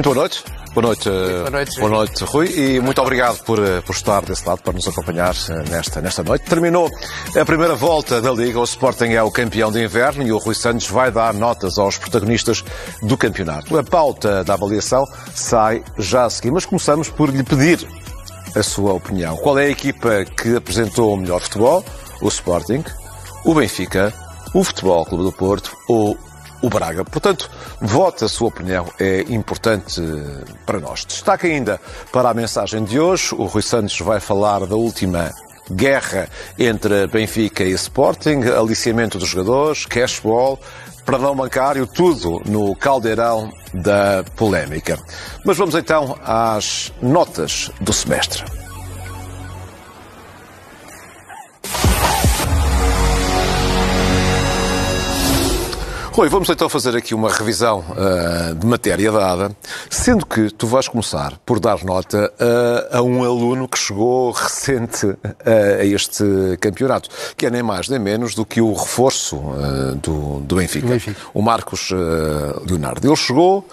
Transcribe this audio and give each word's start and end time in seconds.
Muito 0.00 0.14
boa 0.14 0.22
noite. 0.22 0.44
Boa 0.72 0.86
noite, 0.86 1.10
boa 1.10 1.50
noite, 1.50 1.78
boa 1.78 1.90
noite 1.90 2.24
Rui, 2.24 2.46
e 2.46 2.80
muito 2.80 3.02
obrigado 3.02 3.44
por, 3.44 3.58
eh, 3.58 3.82
por 3.82 3.94
estar 3.94 4.24
desse 4.24 4.48
lado, 4.48 4.62
para 4.62 4.72
nos 4.72 4.88
acompanhar 4.88 5.34
eh, 5.34 5.68
nesta, 5.68 6.00
nesta 6.00 6.22
noite. 6.22 6.46
Terminou 6.46 6.88
a 7.38 7.44
primeira 7.44 7.74
volta 7.74 8.18
da 8.18 8.32
Liga, 8.32 8.58
o 8.58 8.64
Sporting 8.64 9.10
é 9.10 9.22
o 9.22 9.30
campeão 9.30 9.70
de 9.70 9.84
inverno 9.84 10.22
e 10.22 10.32
o 10.32 10.38
Rui 10.38 10.54
Santos 10.54 10.86
vai 10.86 11.10
dar 11.10 11.34
notas 11.34 11.76
aos 11.76 11.98
protagonistas 11.98 12.64
do 13.02 13.14
campeonato. 13.14 13.76
A 13.76 13.84
pauta 13.84 14.42
da 14.42 14.54
avaliação 14.54 15.04
sai 15.34 15.84
já 15.98 16.24
a 16.24 16.30
seguir, 16.30 16.50
mas 16.50 16.64
começamos 16.64 17.10
por 17.10 17.28
lhe 17.28 17.42
pedir 17.42 17.86
a 18.56 18.62
sua 18.62 18.94
opinião. 18.94 19.36
Qual 19.36 19.58
é 19.58 19.66
a 19.66 19.70
equipa 19.70 20.24
que 20.24 20.56
apresentou 20.56 21.12
o 21.12 21.16
melhor 21.18 21.42
futebol? 21.42 21.84
O 22.22 22.28
Sporting, 22.28 22.82
o 23.44 23.52
Benfica, 23.52 24.14
o 24.54 24.64
Futebol 24.64 25.04
Clube 25.04 25.24
do 25.24 25.32
Porto 25.32 25.76
ou 25.86 26.16
o 26.62 26.68
Braga. 26.68 27.04
Portanto, 27.04 27.50
vote 27.80 28.24
a 28.24 28.28
sua 28.28 28.48
opinião, 28.48 28.86
é 28.98 29.22
importante 29.28 30.00
para 30.66 30.78
nós. 30.78 31.04
Destaque 31.04 31.46
ainda 31.46 31.80
para 32.12 32.30
a 32.30 32.34
mensagem 32.34 32.84
de 32.84 32.98
hoje, 32.98 33.34
o 33.34 33.44
Rui 33.44 33.62
Santos 33.62 33.98
vai 34.00 34.20
falar 34.20 34.66
da 34.66 34.76
última 34.76 35.30
guerra 35.70 36.28
entre 36.58 37.06
Benfica 37.06 37.62
e 37.64 37.72
Sporting, 37.72 38.42
aliciamento 38.58 39.18
dos 39.18 39.28
jogadores, 39.28 39.86
cashball, 39.86 40.58
perdão 41.04 41.34
bancário, 41.34 41.86
tudo 41.86 42.40
no 42.46 42.74
caldeirão 42.76 43.50
da 43.72 44.24
polémica. 44.36 44.98
Mas 45.44 45.56
vamos 45.56 45.74
então 45.74 46.18
às 46.24 46.92
notas 47.00 47.70
do 47.80 47.92
semestre. 47.92 48.44
Rui, 56.12 56.28
vamos 56.28 56.50
então 56.50 56.68
fazer 56.68 56.96
aqui 56.96 57.14
uma 57.14 57.30
revisão 57.30 57.84
uh, 57.90 58.54
de 58.56 58.66
matéria 58.66 59.12
dada, 59.12 59.56
sendo 59.88 60.26
que 60.26 60.50
tu 60.50 60.66
vais 60.66 60.88
começar 60.88 61.38
por 61.46 61.60
dar 61.60 61.84
nota 61.84 62.32
uh, 62.34 62.96
a 62.96 63.00
um 63.00 63.22
aluno 63.22 63.68
que 63.68 63.78
chegou 63.78 64.32
recente 64.32 65.06
uh, 65.06 65.18
a 65.80 65.84
este 65.84 66.24
campeonato, 66.60 67.08
que 67.36 67.46
é 67.46 67.50
nem 67.50 67.62
mais 67.62 67.88
nem 67.88 68.00
menos 68.00 68.34
do 68.34 68.44
que 68.44 68.60
o 68.60 68.72
reforço 68.72 69.40
do, 70.02 70.40
do 70.40 70.56
Benfica, 70.56 70.88
Benfica, 70.88 71.20
o 71.32 71.40
Marcos 71.40 71.90
Leonardo. 72.66 73.06
Ele 73.06 73.16
chegou, 73.16 73.64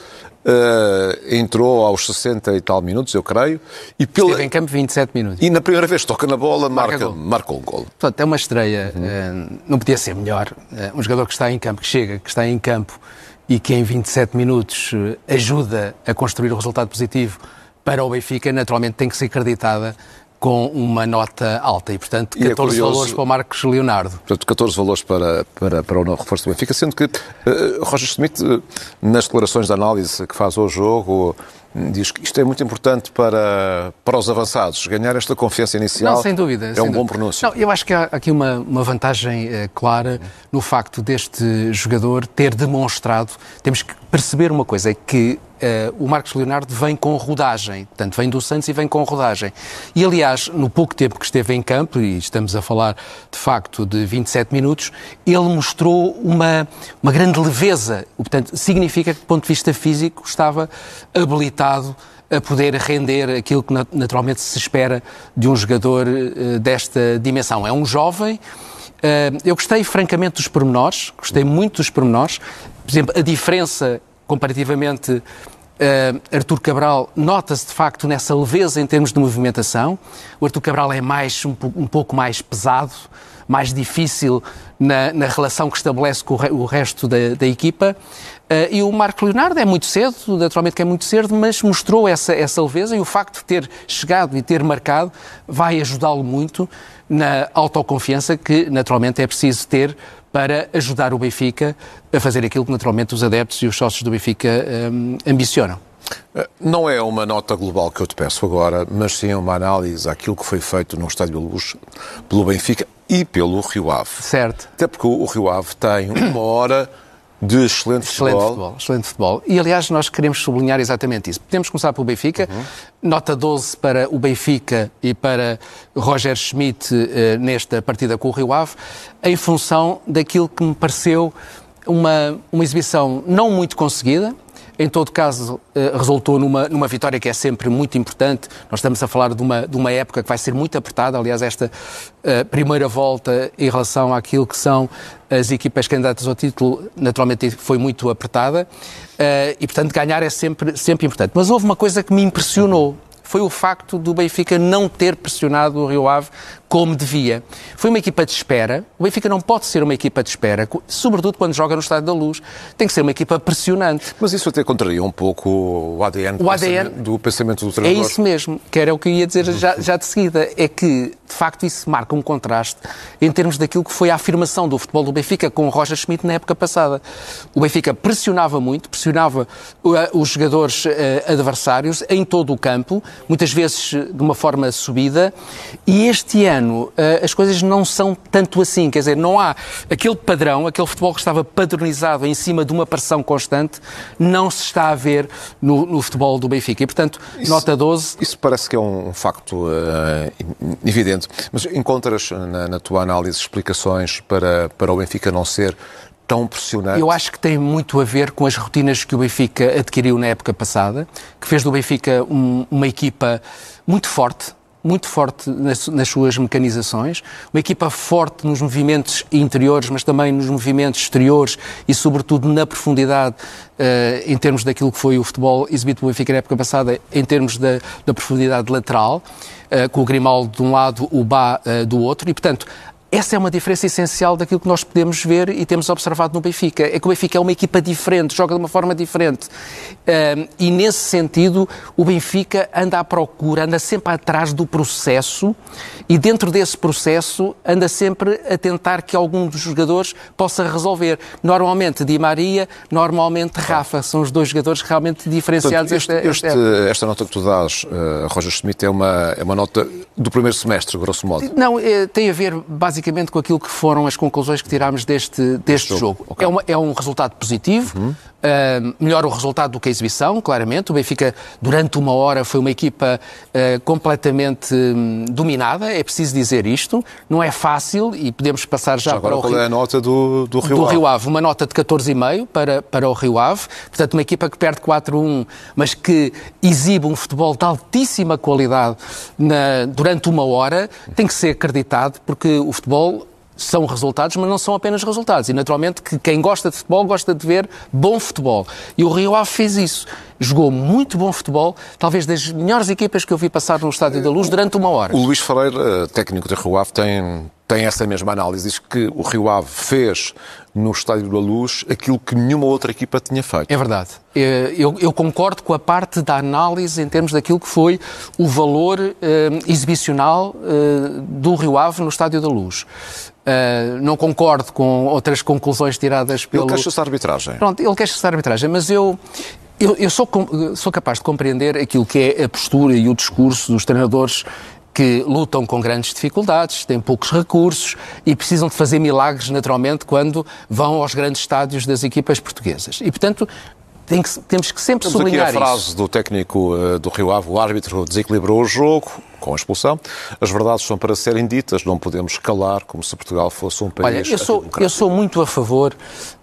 Uh, 0.47 1.35
entrou 1.35 1.85
aos 1.85 2.05
60 2.05 2.55
e 2.55 2.61
tal 2.61 2.81
minutos, 2.81 3.13
eu 3.13 3.21
creio. 3.21 3.59
E 3.99 4.07
pela... 4.07 4.29
Esteve 4.29 4.45
em 4.45 4.49
campo 4.49 4.71
27 4.71 5.11
minutos. 5.13 5.45
E 5.45 5.49
na 5.49 5.59
primeira 5.59 5.85
vez 5.85 6.05
toca 6.05 6.25
na 6.25 6.37
bola, 6.37 6.69
marca, 6.69 7.09
marca 7.09 7.19
marcou 7.19 7.57
um 7.57 7.61
gol. 7.61 7.85
Portanto, 7.99 8.21
é 8.21 8.23
uma 8.23 8.37
estreia, 8.37 8.93
uhum. 8.95 9.01
uh, 9.03 9.59
não 9.67 9.77
podia 9.77 9.97
ser 9.97 10.15
melhor. 10.15 10.53
Uh, 10.71 10.97
um 10.97 11.03
jogador 11.03 11.25
que 11.25 11.33
está 11.33 11.51
em 11.51 11.59
campo, 11.59 11.81
que 11.81 11.87
chega, 11.87 12.19
que 12.19 12.29
está 12.29 12.47
em 12.47 12.57
campo 12.57 12.97
e 13.49 13.59
que 13.59 13.73
em 13.73 13.83
27 13.83 14.37
minutos 14.37 14.91
ajuda 15.27 15.93
a 16.05 16.13
construir 16.13 16.51
o 16.51 16.55
resultado 16.55 16.87
positivo 16.87 17.39
para 17.83 18.03
o 18.03 18.09
Benfica, 18.09 18.51
naturalmente 18.51 18.95
tem 18.95 19.07
que 19.07 19.15
ser 19.15 19.25
acreditada 19.25 19.95
com 20.39 20.67
uma 20.67 21.05
nota 21.05 21.59
alta 21.63 21.93
e, 21.93 21.97
portanto, 21.97 22.37
14 22.37 22.47
e 22.47 22.51
é 22.51 22.55
curioso, 22.55 22.91
valores 22.91 23.13
para 23.13 23.23
o 23.23 23.25
Marcos 23.25 23.63
Leonardo. 23.63 24.11
Portanto, 24.11 24.45
14 24.45 24.77
valores 24.77 25.03
para, 25.03 25.45
para, 25.55 25.83
para 25.83 25.99
o 25.99 26.05
novo 26.05 26.21
reforço 26.21 26.45
do 26.45 26.51
Benfica, 26.51 26.73
sendo 26.73 26.95
que 26.95 27.05
uh, 27.05 27.09
Roger 27.83 28.07
Schmidt, 28.07 28.43
uh, 28.43 28.61
nas 29.01 29.25
declarações 29.25 29.67
de 29.67 29.73
análise 29.73 30.25
que 30.27 30.35
faz 30.35 30.57
ao 30.57 30.69
jogo, 30.69 31.35
diz 31.91 32.11
que 32.11 32.23
isto 32.23 32.39
é 32.39 32.43
muito 32.43 32.63
importante 32.63 33.11
para, 33.11 33.93
para 34.05 34.17
os 34.17 34.29
avançados, 34.29 34.85
ganhar 34.87 35.15
esta 35.15 35.35
confiança 35.35 35.77
inicial. 35.77 36.15
Não, 36.15 36.21
sem 36.21 36.35
dúvida. 36.35 36.67
É 36.67 36.75
sem 36.75 36.83
um 36.83 36.87
dúvida. 36.87 36.99
bom 36.99 37.05
pronúncio. 37.07 37.47
Não, 37.47 37.55
eu 37.55 37.71
acho 37.71 37.85
que 37.85 37.93
há 37.93 38.03
aqui 38.11 38.29
uma, 38.31 38.59
uma 38.59 38.83
vantagem 38.83 39.47
uh, 39.47 39.69
clara 39.73 40.19
no 40.51 40.61
facto 40.61 41.01
deste 41.01 41.73
jogador 41.73 42.27
ter 42.27 42.53
demonstrado, 42.53 43.31
temos 43.63 43.81
que 43.81 43.93
perceber 44.11 44.51
uma 44.51 44.65
coisa, 44.65 44.91
é 44.91 44.93
que 44.93 45.39
Uh, 45.57 46.03
o 46.03 46.07
Marcos 46.07 46.35
Leonardo 46.35 46.71
vem 46.73 46.95
com 46.95 47.15
rodagem, 47.17 47.85
portanto, 47.85 48.15
vem 48.15 48.29
do 48.29 48.39
Santos 48.39 48.67
e 48.67 48.73
vem 48.73 48.87
com 48.87 49.01
rodagem. 49.03 49.51
E, 49.95 50.05
aliás, 50.05 50.49
no 50.49 50.69
pouco 50.69 50.95
tempo 50.95 51.17
que 51.17 51.25
esteve 51.25 51.53
em 51.53 51.63
campo, 51.63 51.99
e 51.99 52.17
estamos 52.17 52.55
a 52.55 52.61
falar 52.61 52.95
de 53.31 53.37
facto 53.37 53.83
de 53.83 54.05
27 54.05 54.53
minutos, 54.53 54.91
ele 55.25 55.37
mostrou 55.39 56.11
uma, 56.23 56.67
uma 57.01 57.11
grande 57.11 57.39
leveza. 57.39 58.05
Portanto, 58.15 58.55
significa 58.55 59.15
que, 59.15 59.19
do 59.19 59.25
ponto 59.25 59.43
de 59.43 59.47
vista 59.47 59.73
físico, 59.73 60.23
estava 60.25 60.69
habilitado 61.11 61.95
a 62.29 62.39
poder 62.39 62.75
render 62.75 63.29
aquilo 63.29 63.63
que 63.63 63.73
naturalmente 63.91 64.41
se 64.41 64.57
espera 64.57 65.01
de 65.35 65.47
um 65.47 65.55
jogador 65.55 66.07
uh, 66.07 66.59
desta 66.59 67.17
dimensão. 67.19 67.65
É 67.65 67.71
um 67.71 67.85
jovem. 67.85 68.35
Uh, 68.97 69.37
eu 69.43 69.55
gostei 69.55 69.83
francamente 69.83 70.35
dos 70.35 70.47
pormenores, 70.47 71.11
gostei 71.17 71.43
muito 71.43 71.77
dos 71.77 71.89
pormenores. 71.89 72.37
Por 72.37 72.91
exemplo, 72.91 73.13
a 73.17 73.21
diferença 73.21 74.01
comparativamente 74.27 75.11
uh, 75.77 76.21
Artur 76.31 76.59
Cabral, 76.59 77.09
nota-se 77.15 77.67
de 77.67 77.73
facto 77.73 78.07
nessa 78.07 78.35
leveza 78.35 78.81
em 78.81 78.85
termos 78.85 79.11
de 79.11 79.19
movimentação. 79.19 79.97
O 80.39 80.45
Artur 80.45 80.61
Cabral 80.61 80.91
é 80.91 81.01
mais, 81.01 81.45
um, 81.45 81.55
um 81.75 81.87
pouco 81.87 82.15
mais 82.15 82.41
pesado, 82.41 82.93
mais 83.47 83.73
difícil 83.73 84.43
na, 84.77 85.13
na 85.13 85.27
relação 85.27 85.69
que 85.69 85.77
estabelece 85.77 86.23
com 86.23 86.33
o, 86.33 86.37
re, 86.37 86.49
o 86.49 86.65
resto 86.65 87.07
da, 87.07 87.35
da 87.37 87.47
equipa. 87.47 87.95
Uh, 88.49 88.67
e 88.71 88.83
o 88.83 88.91
Marco 88.91 89.25
Leonardo 89.25 89.59
é 89.59 89.65
muito 89.65 89.85
cedo, 89.85 90.15
naturalmente 90.37 90.75
que 90.75 90.81
é 90.81 90.85
muito 90.85 91.05
cedo, 91.05 91.33
mas 91.33 91.61
mostrou 91.61 92.07
essa, 92.07 92.33
essa 92.33 92.61
leveza 92.61 92.95
e 92.95 92.99
o 92.99 93.05
facto 93.05 93.39
de 93.39 93.45
ter 93.45 93.69
chegado 93.87 94.37
e 94.37 94.41
ter 94.41 94.63
marcado 94.63 95.11
vai 95.47 95.79
ajudá-lo 95.79 96.23
muito 96.23 96.69
na 97.09 97.49
autoconfiança 97.53 98.35
que 98.35 98.69
naturalmente 98.69 99.21
é 99.21 99.27
preciso 99.27 99.65
ter 99.67 99.95
para 100.37 100.69
ajudar 100.71 101.15
o 101.15 101.17
Benfica 101.17 101.75
a 102.13 102.19
fazer 102.19 102.45
aquilo 102.45 102.63
que 102.63 102.71
naturalmente 102.71 103.15
os 103.15 103.23
adeptos 103.23 103.59
e 103.63 103.65
os 103.65 103.75
sócios 103.75 104.03
do 104.03 104.11
Benfica 104.11 104.47
um, 104.93 105.17
ambicionam. 105.25 105.79
Eh, 106.35 106.47
não 106.61 106.87
é 106.87 107.01
uma 107.01 107.25
nota 107.25 107.55
global 107.55 107.89
que 107.89 108.01
eu 108.01 108.05
te 108.05 108.13
peço 108.13 108.45
agora, 108.45 108.85
mas 108.87 109.17
sim 109.17 109.33
uma 109.33 109.55
análise 109.55 110.07
àquilo 110.07 110.35
que 110.35 110.45
foi 110.45 110.61
feito 110.61 110.95
no 110.95 111.07
Estádio 111.07 111.39
Luz 111.39 111.75
pelo 112.29 112.45
Benfica 112.45 112.85
e 113.09 113.25
pelo 113.25 113.59
Rio 113.61 113.89
Ave. 113.89 114.11
Certo. 114.21 114.69
Até 114.75 114.85
porque 114.85 115.07
o 115.07 115.25
Rio 115.25 115.49
Ave 115.49 115.75
tem 115.75 116.11
uma 116.11 116.39
hora 116.39 116.87
de 117.41 117.65
excelente, 117.65 118.03
excelente 118.03 118.33
futebol. 118.33 118.47
futebol. 118.47 118.75
Excelente 118.79 119.07
futebol. 119.07 119.43
E, 119.45 119.59
aliás, 119.59 119.89
nós 119.89 120.09
queremos 120.09 120.39
sublinhar 120.39 120.79
exatamente 120.79 121.29
isso. 121.29 121.39
Podemos 121.39 121.69
começar 121.69 121.93
pelo 121.93 122.05
Benfica. 122.05 122.47
Uhum. 122.51 122.63
Nota 123.09 123.35
12 123.35 123.77
para 123.77 124.07
o 124.09 124.17
Benfica 124.17 124.91
e 125.03 125.13
para 125.13 125.59
Roger 125.95 126.35
Schmidt 126.35 126.93
eh, 126.93 127.37
nesta 127.37 127.81
partida 127.81 128.17
com 128.17 128.27
o 128.27 128.31
Rio 128.31 128.51
Ave, 128.51 128.71
em 129.23 129.35
função 129.35 130.01
daquilo 130.07 130.49
que 130.49 130.63
me 130.63 130.73
pareceu 130.73 131.31
uma, 131.85 132.39
uma 132.51 132.63
exibição 132.63 133.23
não 133.25 133.51
muito 133.51 133.77
conseguida, 133.77 134.35
em 134.79 134.87
todo 134.87 135.11
caso, 135.11 135.59
eh, 135.73 135.91
resultou 135.95 136.37
numa, 136.37 136.69
numa 136.69 136.87
vitória 136.87 137.19
que 137.19 137.27
é 137.27 137.33
sempre 137.33 137.67
muito 137.67 137.97
importante. 137.97 138.47
Nós 138.69 138.79
estamos 138.79 139.01
a 139.01 139.07
falar 139.07 139.33
de 139.33 139.41
uma, 139.41 139.67
de 139.67 139.75
uma 139.75 139.91
época 139.91 140.21
que 140.21 140.29
vai 140.29 140.37
ser 140.37 140.53
muito 140.53 140.77
apertada. 140.77 141.17
Aliás, 141.17 141.41
esta 141.41 141.71
uh, 142.23 142.45
primeira 142.45 142.87
volta 142.87 143.51
em 143.57 143.69
relação 143.69 144.13
àquilo 144.13 144.45
que 144.45 144.55
são 144.55 144.87
as 145.29 145.51
equipas 145.51 145.87
candidatas 145.87 146.27
ao 146.27 146.35
título, 146.35 146.89
naturalmente 146.95 147.49
foi 147.49 147.77
muito 147.79 148.09
apertada. 148.09 148.67
Uh, 149.13 149.57
e, 149.59 149.65
portanto, 149.65 149.91
ganhar 149.91 150.21
é 150.21 150.29
sempre, 150.29 150.77
sempre 150.77 151.07
importante. 151.07 151.31
Mas 151.33 151.49
houve 151.49 151.65
uma 151.65 151.75
coisa 151.75 152.03
que 152.03 152.13
me 152.13 152.21
impressionou 152.21 152.95
foi 153.27 153.41
o 153.41 153.49
facto 153.49 153.99
do 153.99 154.13
Benfica 154.13 154.57
não 154.57 154.87
ter 154.87 155.15
pressionado 155.17 155.79
o 155.79 155.85
Rio 155.85 156.07
Ave 156.07 156.29
como 156.67 156.95
devia. 156.95 157.43
Foi 157.75 157.89
uma 157.89 157.99
equipa 157.99 158.25
de 158.25 158.31
espera. 158.31 158.85
O 158.99 159.03
Benfica 159.03 159.29
não 159.29 159.39
pode 159.39 159.65
ser 159.65 159.83
uma 159.83 159.93
equipa 159.93 160.21
de 160.21 160.29
espera, 160.29 160.67
sobretudo 160.87 161.37
quando 161.37 161.53
joga 161.53 161.75
no 161.75 161.81
Estádio 161.81 162.05
da 162.05 162.13
Luz. 162.13 162.41
Tem 162.77 162.87
que 162.87 162.93
ser 162.93 163.01
uma 163.01 163.11
equipa 163.11 163.39
pressionante. 163.39 164.15
Mas 164.19 164.33
isso 164.33 164.49
até 164.49 164.63
contraria 164.63 165.03
um 165.03 165.11
pouco 165.11 165.49
o 165.97 166.03
ADN, 166.03 166.37
o 166.41 166.49
ADN 166.49 166.89
do 166.89 167.17
pensamento 167.17 167.65
do 167.65 167.71
treinador. 167.71 168.03
É 168.03 168.05
isso 168.05 168.21
mesmo, 168.21 168.59
que 168.69 168.79
era 168.79 168.93
o 168.93 168.99
que 168.99 169.09
eu 169.09 169.13
ia 169.13 169.27
dizer 169.27 169.45
já, 169.53 169.75
já 169.79 169.97
de 169.97 170.05
seguida. 170.05 170.49
É 170.57 170.67
que, 170.67 171.13
de 171.27 171.33
facto, 171.33 171.65
isso 171.65 171.89
marca 171.89 172.15
um 172.15 172.21
contraste 172.21 172.79
em 173.21 173.31
termos 173.31 173.57
daquilo 173.57 173.83
que 173.83 173.93
foi 173.93 174.09
a 174.09 174.15
afirmação 174.15 174.67
do 174.67 174.77
futebol 174.77 175.03
do 175.03 175.11
Benfica 175.11 175.49
com 175.49 175.67
o 175.67 175.69
Roger 175.69 175.95
Schmidt 175.95 176.25
na 176.25 176.33
época 176.33 176.53
passada. 176.55 177.01
O 177.53 177.61
Benfica 177.61 177.93
pressionava 177.93 178.59
muito, 178.59 178.89
pressionava 178.89 179.47
uh, 179.83 180.17
os 180.17 180.29
jogadores 180.29 180.85
uh, 180.85 180.89
adversários 181.27 182.03
em 182.09 182.25
todo 182.25 182.51
o 182.51 182.57
campo, 182.57 183.01
muitas 183.27 183.51
vezes 183.51 183.89
de 183.89 184.21
uma 184.21 184.35
forma 184.35 184.71
subida, 184.71 185.33
e 185.85 186.07
este 186.07 186.45
ano 186.45 186.91
eh, 186.97 187.21
as 187.23 187.33
coisas 187.33 187.61
não 187.61 187.83
são 187.85 188.15
tanto 188.31 188.61
assim, 188.61 188.89
quer 188.89 188.99
dizer, 188.99 189.17
não 189.17 189.39
há 189.39 189.55
aquele 189.89 190.15
padrão, 190.15 190.67
aquele 190.67 190.87
futebol 190.87 191.13
que 191.13 191.19
estava 191.19 191.43
padronizado 191.43 192.25
em 192.25 192.33
cima 192.33 192.63
de 192.63 192.71
uma 192.71 192.85
pressão 192.85 193.23
constante, 193.23 193.79
não 194.17 194.49
se 194.49 194.63
está 194.63 194.89
a 194.89 194.95
ver 194.95 195.29
no, 195.61 195.85
no 195.85 196.01
futebol 196.01 196.39
do 196.39 196.47
Benfica. 196.47 196.83
E, 196.83 196.85
portanto, 196.85 197.19
isso, 197.39 197.51
nota 197.51 197.75
12. 197.75 198.17
Isso 198.19 198.37
parece 198.37 198.69
que 198.69 198.75
é 198.75 198.79
um 198.79 199.13
facto 199.13 199.67
uh, 199.67 200.31
evidente, 200.85 201.27
mas 201.51 201.65
encontras 201.65 202.31
na, 202.31 202.67
na 202.67 202.79
tua 202.79 203.01
análise 203.01 203.39
explicações 203.39 204.19
para, 204.21 204.69
para 204.77 204.91
o 204.91 204.97
Benfica 204.97 205.31
não 205.31 205.45
ser 205.45 205.75
tão 206.27 206.45
pressionante? 206.45 206.99
Eu 206.99 207.09
acho 207.09 207.31
que 207.31 207.39
tem 207.39 207.57
muito 207.57 207.99
a 208.01 208.03
ver 208.03 208.31
com 208.31 208.45
as 208.45 208.55
rotinas 208.55 209.03
que 209.03 209.15
o 209.15 209.19
Benfica 209.19 209.79
adquiriu 209.79 210.17
na 210.17 210.27
época 210.27 210.53
passada, 210.53 211.07
que 211.39 211.47
fez 211.47 211.63
do 211.63 211.71
Benfica 211.71 212.23
um, 212.29 212.65
uma 212.69 212.87
equipa 212.87 213.41
muito 213.85 214.07
forte, 214.07 214.53
muito 214.83 215.07
forte 215.07 215.49
nas, 215.49 215.87
nas, 215.87 216.07
suas 216.07 216.37
mecanizações, 216.37 217.21
uma 217.53 217.59
equipa 217.59 217.89
forte 217.89 218.45
nos 218.45 218.61
movimentos 218.61 219.25
interiores, 219.31 219.89
mas 219.89 220.03
também 220.03 220.31
nos 220.31 220.49
movimentos 220.49 221.01
exteriores 221.01 221.57
e, 221.87 221.93
sobretudo, 221.93 222.47
na 222.47 222.65
profundidade, 222.65 223.35
uh, 223.35 224.23
em 224.25 224.37
termos 224.37 224.63
daquilo 224.63 224.91
que 224.91 224.97
foi 224.97 225.17
o 225.17 225.23
futebol 225.23 225.67
exibido 225.69 225.99
pelo 225.99 226.11
Benfica 226.11 226.31
na 226.33 226.39
época 226.39 226.55
passada, 226.55 226.99
em 227.11 227.25
termos 227.25 227.57
da, 227.57 227.79
da 228.05 228.13
profundidade 228.13 228.71
lateral, 228.71 229.21
uh, 229.71 229.89
com 229.89 230.01
o 230.01 230.05
Grimaldo 230.05 230.55
de 230.55 230.63
um 230.63 230.71
lado, 230.71 231.07
o 231.11 231.23
Bá 231.23 231.59
uh, 231.65 231.85
do 231.85 231.99
outro, 231.99 232.29
e, 232.29 232.33
portanto, 232.33 232.65
essa 233.09 233.35
é 233.35 233.39
uma 233.39 233.49
diferença 233.49 233.85
essencial 233.85 234.35
daquilo 234.35 234.59
que 234.59 234.67
nós 234.67 234.83
podemos 234.83 235.23
ver 235.23 235.49
e 235.49 235.65
temos 235.65 235.89
observado 235.89 236.33
no 236.33 236.41
Benfica. 236.41 236.83
É 236.83 236.99
que 236.99 237.07
o 237.07 237.09
Benfica 237.09 237.37
é 237.37 237.41
uma 237.41 237.51
equipa 237.51 237.81
diferente, 237.81 238.35
joga 238.35 238.53
de 238.53 238.59
uma 238.59 238.67
forma 238.67 238.93
diferente. 238.93 239.47
Um, 239.47 240.47
e 240.59 240.69
nesse 240.69 240.99
sentido, 240.99 241.67
o 241.95 242.03
Benfica 242.03 242.69
anda 242.75 242.99
à 242.99 243.03
procura, 243.05 243.63
anda 243.63 243.79
sempre 243.79 244.13
atrás 244.13 244.51
do 244.51 244.65
processo 244.65 245.55
e 246.09 246.17
dentro 246.17 246.51
desse 246.51 246.77
processo 246.77 247.55
anda 247.65 247.87
sempre 247.87 248.41
a 248.49 248.57
tentar 248.57 249.01
que 249.01 249.15
algum 249.15 249.47
dos 249.47 249.61
jogadores 249.61 250.13
possa 250.35 250.69
resolver. 250.69 251.17
Normalmente 251.41 252.03
Di 252.03 252.19
Maria, 252.19 252.67
normalmente 252.91 253.57
Rafa. 253.57 254.01
São 254.01 254.21
os 254.21 254.31
dois 254.31 254.49
jogadores 254.49 254.81
realmente 254.81 255.29
diferenciados. 255.29 255.91
Portanto, 255.91 256.25
este, 256.25 256.45
este, 256.47 256.89
esta 256.89 257.05
nota 257.05 257.23
que 257.23 257.31
tu 257.31 257.41
dás, 257.41 257.85
uh, 257.85 258.27
Roger 258.27 258.51
Schmidt, 258.51 258.85
é 258.85 258.89
uma, 258.89 259.33
é 259.37 259.43
uma 259.43 259.55
nota 259.55 259.87
do 260.17 260.29
primeiro 260.29 260.55
semestre, 260.57 260.97
grosso 260.97 261.25
modo. 261.25 261.49
Não, 261.55 261.79
é, 261.79 262.05
tem 262.05 262.29
a 262.29 262.33
ver 262.33 262.53
basicamente 262.67 262.96
basicamente 262.97 263.31
com 263.31 263.39
aquilo 263.39 263.59
que 263.59 263.69
foram 263.69 264.07
as 264.07 264.17
conclusões 264.17 264.61
que 264.61 264.69
tirámos 264.69 265.05
deste, 265.05 265.57
deste 265.59 265.89
jogo. 265.89 265.99
jogo. 265.99 266.25
Okay. 266.29 266.45
É, 266.45 266.47
uma, 266.47 266.63
é, 266.67 266.77
um 266.77 266.93
resultado 266.93 267.35
positivo, 267.35 267.97
uhum. 267.97 268.15
Uh, 268.47 268.95
melhor 268.99 269.25
o 269.25 269.29
resultado 269.29 269.71
do 269.71 269.79
que 269.79 269.87
a 269.87 269.91
exibição, 269.91 270.41
claramente. 270.41 270.91
O 270.91 270.93
Benfica, 270.93 271.33
durante 271.61 271.97
uma 271.97 272.11
hora, 272.13 272.43
foi 272.43 272.59
uma 272.59 272.71
equipa 272.71 273.19
uh, 273.19 273.79
completamente 273.81 274.73
um, 274.73 275.25
dominada, 275.29 275.91
é 275.91 276.03
preciso 276.03 276.33
dizer 276.33 276.65
isto. 276.65 277.03
Não 277.29 277.41
é 277.41 277.51
fácil 277.51 278.15
e 278.15 278.31
podemos 278.31 278.65
passar 278.65 278.99
já, 278.99 279.11
já 279.11 279.19
para 279.19 279.35
o 279.35 279.41
qual 279.41 279.53
Rio, 279.53 279.61
é 279.61 279.65
a 279.65 279.69
nota 279.69 280.01
do, 280.01 280.47
do 280.47 280.59
Rio 280.59 280.75
do 280.75 280.83
Ave? 280.85 280.91
Rio 280.91 281.07
Ave. 281.07 281.27
Uma 281.27 281.41
nota 281.41 281.67
de 281.67 281.73
14,5 281.73 282.47
para, 282.47 282.81
para 282.81 283.07
o 283.07 283.13
Rio 283.13 283.37
Ave. 283.37 283.61
Portanto, 283.89 284.13
uma 284.13 284.21
equipa 284.21 284.49
que 284.49 284.57
perde 284.57 284.81
4-1, 284.81 285.45
mas 285.75 285.93
que 285.93 286.33
exibe 286.61 287.05
um 287.05 287.15
futebol 287.15 287.55
de 287.55 287.63
altíssima 287.63 288.37
qualidade 288.37 288.97
na, 289.37 289.85
durante 289.87 290.29
uma 290.29 290.43
hora, 290.43 290.89
tem 291.15 291.27
que 291.27 291.33
ser 291.33 291.51
acreditado, 291.51 292.19
porque 292.25 292.57
o 292.57 292.71
futebol 292.71 292.87
futebol 292.87 293.27
são 293.57 293.85
resultados, 293.85 294.35
mas 294.35 294.49
não 294.49 294.57
são 294.57 294.75
apenas 294.75 295.03
resultados. 295.03 295.49
E, 295.49 295.53
naturalmente, 295.53 296.01
que 296.01 296.17
quem 296.19 296.41
gosta 296.41 296.69
de 296.69 296.77
futebol 296.77 297.05
gosta 297.05 297.33
de 297.33 297.45
ver 297.45 297.69
bom 297.91 298.19
futebol. 298.19 298.65
E 298.97 299.03
o 299.03 299.09
Rio 299.09 299.35
Ave 299.35 299.49
fez 299.49 299.75
isso. 299.75 300.05
Jogou 300.39 300.69
muito 300.69 301.17
bom 301.17 301.31
futebol, 301.31 301.75
talvez 301.97 302.25
das 302.25 302.51
melhores 302.51 302.89
equipas 302.89 303.25
que 303.25 303.33
eu 303.33 303.37
vi 303.37 303.49
passar 303.49 303.79
no 303.79 303.89
Estádio 303.89 304.21
da 304.21 304.29
Luz 304.29 304.49
durante 304.49 304.77
uma 304.77 304.89
hora. 304.89 305.15
O 305.15 305.25
Luís 305.25 305.39
Ferreira, 305.39 306.07
técnico 306.07 306.47
do 306.47 306.53
Rio 306.53 306.77
Ave, 306.77 306.91
tem, 306.91 307.51
tem 307.67 307.85
essa 307.85 308.05
mesma 308.05 308.33
análise. 308.33 308.67
Diz 308.67 308.77
que 308.77 309.11
o 309.15 309.23
Rio 309.23 309.49
Ave 309.49 309.67
fez 309.67 310.33
no 310.77 310.91
Estádio 310.91 311.27
da 311.29 311.39
Luz 311.39 311.83
aquilo 311.89 312.19
que 312.19 312.35
nenhuma 312.35 312.65
outra 312.65 312.91
equipa 312.91 313.19
tinha 313.19 313.41
feito. 313.41 313.71
É 313.71 313.75
verdade. 313.75 314.11
Eh, 314.35 314.75
eu, 314.77 314.95
eu, 314.99 315.11
concordo 315.11 315.63
com 315.63 315.73
a 315.73 315.79
parte 315.79 316.21
da 316.21 316.37
análise 316.37 317.01
em 317.01 317.09
termos 317.09 317.31
daquilo 317.31 317.59
que 317.59 317.67
foi 317.67 317.99
o 318.37 318.47
valor 318.47 318.99
eh, 318.99 319.49
exibicional 319.67 320.55
eh, 320.63 321.21
do 321.27 321.55
Rio 321.55 321.77
Ave 321.77 322.01
no 322.03 322.09
Estádio 322.09 322.39
da 322.39 322.47
Luz. 322.47 322.85
Uh, 323.47 324.01
não 324.01 324.17
concordo 324.17 324.73
com 324.73 325.05
outras 325.05 325.41
conclusões 325.41 325.97
tiradas 325.97 326.45
pelo... 326.45 326.65
Ele 326.65 326.73
queixa-se 326.73 326.97
da 326.97 327.03
arbitragem. 327.03 327.55
Pronto, 327.55 327.81
ele 327.81 327.95
queixa-se 327.95 328.21
da 328.21 328.27
arbitragem, 328.27 328.69
mas 328.69 328.89
eu, 328.89 329.17
eu, 329.79 329.95
eu 329.95 330.09
sou, 330.09 330.27
sou 330.75 330.91
capaz 330.91 331.19
de 331.19 331.23
compreender 331.23 331.77
aquilo 331.77 332.05
que 332.05 332.35
é 332.37 332.43
a 332.43 332.49
postura 332.49 332.93
e 332.93 333.07
o 333.07 333.15
discurso 333.15 333.71
dos 333.71 333.85
treinadores 333.85 334.43
que 334.97 335.23
lutam 335.27 335.63
com 335.63 335.79
grandes 335.79 336.11
dificuldades, 336.11 336.83
têm 336.83 336.99
poucos 336.99 337.29
recursos 337.29 337.95
e 338.25 338.35
precisam 338.35 338.67
de 338.67 338.73
fazer 338.73 338.97
milagres 338.97 339.47
naturalmente 339.51 340.05
quando 340.05 340.43
vão 340.67 340.95
aos 341.03 341.13
grandes 341.13 341.41
estádios 341.41 341.85
das 341.85 342.03
equipas 342.03 342.39
portuguesas. 342.39 342.99
E, 343.03 343.11
portanto, 343.11 343.47
tem 344.07 344.21
que, 344.21 344.39
temos 344.39 344.71
que 344.71 344.81
sempre 344.81 345.07
Temos 345.07 345.19
sublinhar 345.19 345.49
aqui 345.49 345.57
a 345.57 345.59
frase 345.59 345.81
isso. 345.81 345.97
do 345.97 346.07
técnico 346.07 346.73
uh, 346.73 346.97
do 346.97 347.09
Rio 347.09 347.29
Ave, 347.29 347.49
o 347.49 347.59
árbitro 347.59 348.05
desequilibrou 348.05 348.61
o 348.61 348.65
jogo 348.65 349.11
com 349.39 349.51
a 349.51 349.55
expulsão. 349.55 349.99
As 350.39 350.49
verdades 350.49 350.85
são 350.85 350.97
para 350.97 351.13
serem 351.13 351.45
ditas, 351.45 351.83
não 351.83 351.97
podemos 351.97 352.37
calar 352.37 352.85
como 352.85 353.03
se 353.03 353.15
Portugal 353.15 353.49
fosse 353.49 353.83
um 353.83 353.89
país 353.89 354.27
Olha, 354.27 354.31
eu 354.33 354.37
sou, 354.37 354.65
eu 354.79 354.89
sou 354.89 355.09
muito 355.09 355.41
a 355.41 355.45
favor 355.45 355.93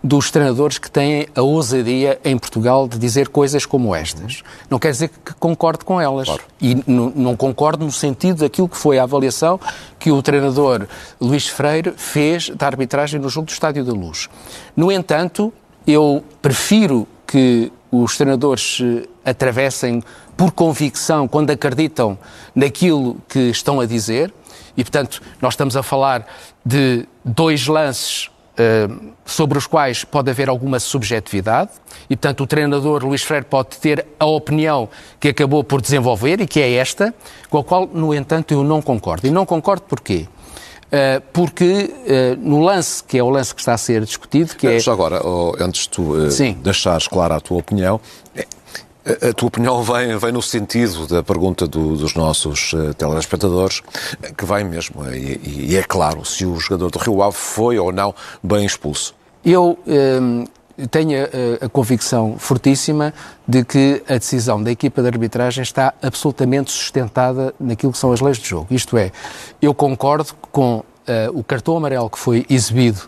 dos 0.03 0.31
treinadores 0.31 0.77
que 0.79 0.91
têm 0.91 1.27
a 1.35 1.41
ousadia 1.41 2.21
em 2.23 2.37
Portugal 2.37 2.87
de 2.87 2.99
dizer 2.99 3.29
coisas 3.29 3.65
como 3.65 3.95
estas. 3.95 4.43
Não 4.69 4.79
quer 4.79 4.91
dizer 4.91 5.09
que 5.09 5.33
concorde 5.35 5.85
com 5.87 5.99
elas. 5.99 6.29
Claro. 6.29 6.43
E 6.61 6.83
não 6.87 7.35
concordo 7.35 7.85
no 7.85 7.93
sentido 7.93 8.41
daquilo 8.41 8.69
que 8.69 8.77
foi 8.77 8.99
a 8.99 9.03
avaliação 9.03 9.59
que 9.99 10.13
o 10.13 10.23
treinador 10.23 10.87
Luís 11.21 11.49
Freire 11.49 11.95
fez 11.97 12.51
da 12.51 12.67
arbitragem 12.67 13.19
no 13.19 13.29
jogo 13.29 13.47
do 13.47 13.51
Estádio 13.53 13.85
da 13.85 13.93
Luz. 13.93 14.29
No 14.77 14.93
entanto, 14.93 15.53
eu 15.87 16.23
prefiro 16.41 17.09
que 17.27 17.73
os 17.91 18.17
treinadores 18.17 18.81
atravessem 19.25 20.03
por 20.37 20.53
convicção 20.53 21.29
quando 21.29 21.51
acreditam 21.51 22.19
naquilo 22.55 23.17
que 23.29 23.51
estão 23.51 23.81
a 23.81 23.87
dizer. 23.87 24.33
E, 24.77 24.83
portanto, 24.83 25.23
nós 25.41 25.55
estamos 25.55 25.77
a 25.77 25.83
falar 25.83 26.27
de 26.65 27.07
dois 27.25 27.67
lances 27.67 28.29
uh, 28.55 29.13
sobre 29.25 29.57
os 29.57 29.67
quais 29.67 30.05
pode 30.05 30.31
haver 30.31 30.49
alguma 30.49 30.81
subjetividade. 30.81 31.71
E, 32.11 32.17
portanto, 32.17 32.43
o 32.43 32.47
treinador 32.47 33.05
Luís 33.05 33.23
Freire 33.23 33.47
pode 33.47 33.77
ter 33.79 34.07
a 34.19 34.27
opinião 34.27 34.89
que 35.21 35.29
acabou 35.29 35.63
por 35.63 35.81
desenvolver 35.81 36.41
e 36.41 36.47
que 36.47 36.61
é 36.61 36.73
esta, 36.75 37.15
com 37.49 37.59
a 37.59 37.65
qual, 37.65 37.87
no 37.87 38.13
entanto, 38.13 38.53
eu 38.53 38.65
não 38.65 38.83
concordo. 38.83 39.27
E 39.27 39.31
não 39.31 39.47
concordo 39.47 39.83
porquê? 39.83 40.27
Eh, 40.97 41.21
porque 41.33 41.93
uh, 42.07 42.37
no 42.39 42.61
lance, 42.61 43.03
que 43.03 43.19
é 43.19 43.23
o 43.23 43.29
lance 43.29 43.53
que 43.53 43.61
está 43.61 43.75
a 43.75 43.77
ser 43.77 44.05
discutido, 44.05 44.55
que 44.55 44.65
é... 44.65 44.79
Agora, 44.87 45.21
antes 45.59 45.83
de 45.83 45.89
tu 45.89 46.13
uh, 46.13 46.55
deixares 46.63 47.09
clara 47.09 47.35
a 47.35 47.41
tua 47.41 47.59
opinião, 47.59 48.01
a 49.05 49.33
tua 49.33 49.49
opinião 49.49 49.83
vem, 49.83 50.17
vem 50.17 50.31
no 50.31 50.41
sentido 50.41 51.09
da 51.09 51.21
pergunta 51.21 51.67
do, 51.67 51.97
dos 51.97 52.15
nossos 52.15 52.73
uh, 52.75 52.95
telespectadores, 52.95 53.83
que 54.39 54.45
vai 54.45 54.63
mesmo, 54.63 55.05
e, 55.13 55.71
e, 55.71 55.77
é 55.77 55.83
claro, 55.83 56.25
se 56.25 56.47
o 56.47 56.61
jogador 56.61 56.93
do 56.93 56.99
Rio 57.01 57.25
Ave 57.25 57.37
foi 57.37 57.77
ou 57.77 57.91
não 57.91 58.15
bem 58.41 58.65
expulso. 58.65 59.17
Eu 59.45 59.77
tenho 60.91 61.25
a, 61.25 61.67
a, 61.67 61.69
convicção 61.69 62.37
fortíssima 62.39 63.15
de 63.47 63.65
que 63.65 64.03
a 64.09 64.15
decisão 64.15 64.63
da 64.63 64.71
equipa 64.71 65.03
de 65.03 65.09
arbitragem 65.09 65.63
está 65.63 65.95
absolutamente 66.03 66.71
sustentada 66.71 67.55
naquilo 67.59 67.93
que 67.93 67.99
são 67.99 68.13
as 68.13 68.21
leis 68.21 68.39
de 68.39 68.49
jogo. 68.49 68.69
Isto 68.71 68.97
é, 68.97 69.13
eu 69.63 69.73
concordo 69.75 70.35
com 70.51 70.79
uh, 70.79 70.85
o 71.33 71.45
cartão 71.45 71.77
amarelo 71.77 72.11
que 72.11 72.19
foi 72.19 72.45
exibido 72.49 73.03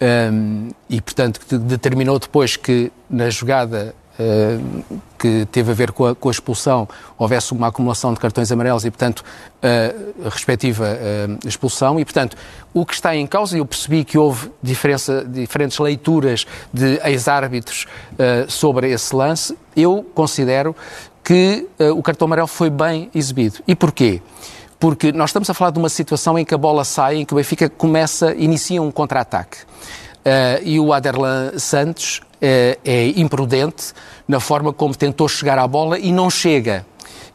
um, 0.00 0.70
e, 0.90 1.00
portanto, 1.00 1.40
que 1.40 1.56
determinou 1.56 2.18
depois 2.18 2.56
que 2.56 2.92
na 3.08 3.30
jogada 3.30 3.94
eh, 3.94 4.05
que 5.18 5.46
teve 5.50 5.70
a 5.70 5.74
ver 5.74 5.92
com 5.92 6.06
a, 6.06 6.14
com 6.14 6.28
a, 6.28 6.32
expulsão, 6.32 6.88
houvesse 7.18 7.52
uma 7.52 7.68
acumulação 7.68 8.14
de 8.14 8.20
cartões 8.20 8.50
amarelos 8.50 8.84
e, 8.84 8.90
portanto, 8.90 9.24
a 9.62 10.28
respectiva 10.28 10.86
eh, 10.88 11.28
expulsão. 11.44 11.98
E, 11.98 12.04
portanto, 12.04 12.36
o 12.72 12.84
que 12.86 12.94
está 12.94 13.14
em 13.14 13.26
causa, 13.26 13.56
e 13.56 13.60
eu 13.60 13.66
percebi 13.66 14.04
que 14.04 14.16
houve 14.16 14.50
diferença, 14.62 15.24
diferentes 15.24 15.78
leituras 15.78 16.46
de 16.72 17.00
ex-árbitros 17.04 17.86
eh, 18.18 18.46
sobre 18.48 18.90
esse 18.90 19.14
lance, 19.14 19.56
eu 19.76 20.06
considero 20.14 20.74
que 21.22 21.66
o 21.96 22.02
cartão 22.04 22.26
amarelo 22.26 22.46
foi 22.46 22.70
bem 22.70 23.10
exibido. 23.12 23.56
E 23.66 23.74
porquê? 23.74 24.22
Porque 24.78 25.10
nós 25.10 25.30
estamos 25.30 25.48
a 25.50 25.54
falar 25.54 25.70
de 25.70 25.78
uma 25.78 25.88
situação 25.88 26.38
em 26.38 26.44
que 26.44 26.54
a 26.54 26.58
bola 26.58 26.84
sai, 26.84 27.16
em 27.16 27.24
que 27.24 27.32
o 27.32 27.36
Benfica 27.36 27.68
começa, 27.68 28.34
inicia 28.36 28.80
um 28.80 28.90
contra-ataque. 28.90 29.58
Uh, 30.26 30.60
e 30.64 30.80
o 30.80 30.92
Aderlan 30.92 31.56
Santos 31.56 32.18
uh, 32.18 32.76
é 32.84 33.12
imprudente 33.16 33.92
na 34.26 34.40
forma 34.40 34.72
como 34.72 34.92
tentou 34.92 35.28
chegar 35.28 35.56
à 35.56 35.68
bola 35.68 36.00
e 36.00 36.10
não 36.10 36.28
chega. 36.28 36.84